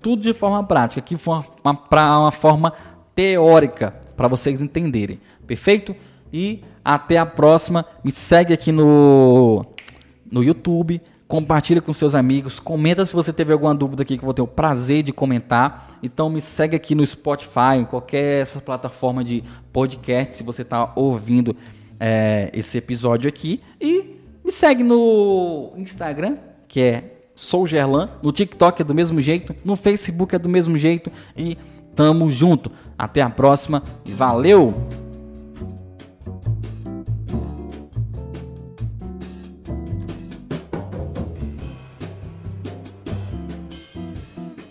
tudo 0.00 0.22
de 0.22 0.32
forma 0.32 0.62
prática, 0.62 1.00
aqui 1.00 1.16
uma, 1.26 1.44
uma, 1.64 2.18
uma 2.18 2.32
forma 2.32 2.72
teórica 3.14 3.94
para 4.16 4.28
vocês 4.28 4.60
entenderem. 4.60 5.20
Perfeito? 5.46 5.96
E 6.32 6.62
até 6.84 7.18
a 7.18 7.26
próxima. 7.26 7.84
Me 8.04 8.10
segue 8.10 8.52
aqui 8.52 8.70
no, 8.70 9.64
no 10.30 10.42
YouTube 10.42 11.00
compartilha 11.32 11.80
com 11.80 11.94
seus 11.94 12.14
amigos, 12.14 12.60
comenta 12.60 13.06
se 13.06 13.14
você 13.14 13.32
teve 13.32 13.54
alguma 13.54 13.74
dúvida 13.74 14.02
aqui 14.02 14.18
que 14.18 14.22
eu 14.22 14.26
vou 14.26 14.34
ter 14.34 14.42
o 14.42 14.46
prazer 14.46 15.02
de 15.02 15.14
comentar. 15.14 15.98
Então 16.02 16.28
me 16.28 16.42
segue 16.42 16.76
aqui 16.76 16.94
no 16.94 17.06
Spotify, 17.06 17.78
em 17.78 17.86
qualquer 17.86 18.42
essa 18.42 18.60
plataforma 18.60 19.24
de 19.24 19.42
podcast, 19.72 20.36
se 20.36 20.42
você 20.42 20.60
está 20.60 20.92
ouvindo 20.94 21.56
é, 21.98 22.50
esse 22.52 22.76
episódio 22.76 23.30
aqui. 23.30 23.62
E 23.80 24.20
me 24.44 24.52
segue 24.52 24.82
no 24.82 25.72
Instagram, 25.74 26.36
que 26.68 26.82
é 26.82 27.04
Sou 27.34 27.66
Gerlan, 27.66 28.10
no 28.22 28.30
TikTok 28.30 28.82
é 28.82 28.84
do 28.84 28.94
mesmo 28.94 29.18
jeito, 29.18 29.56
no 29.64 29.74
Facebook 29.74 30.34
é 30.34 30.38
do 30.38 30.50
mesmo 30.50 30.76
jeito 30.76 31.10
e 31.34 31.56
tamo 31.96 32.30
junto. 32.30 32.70
Até 32.98 33.22
a 33.22 33.30
próxima, 33.30 33.82
valeu! 34.04 35.01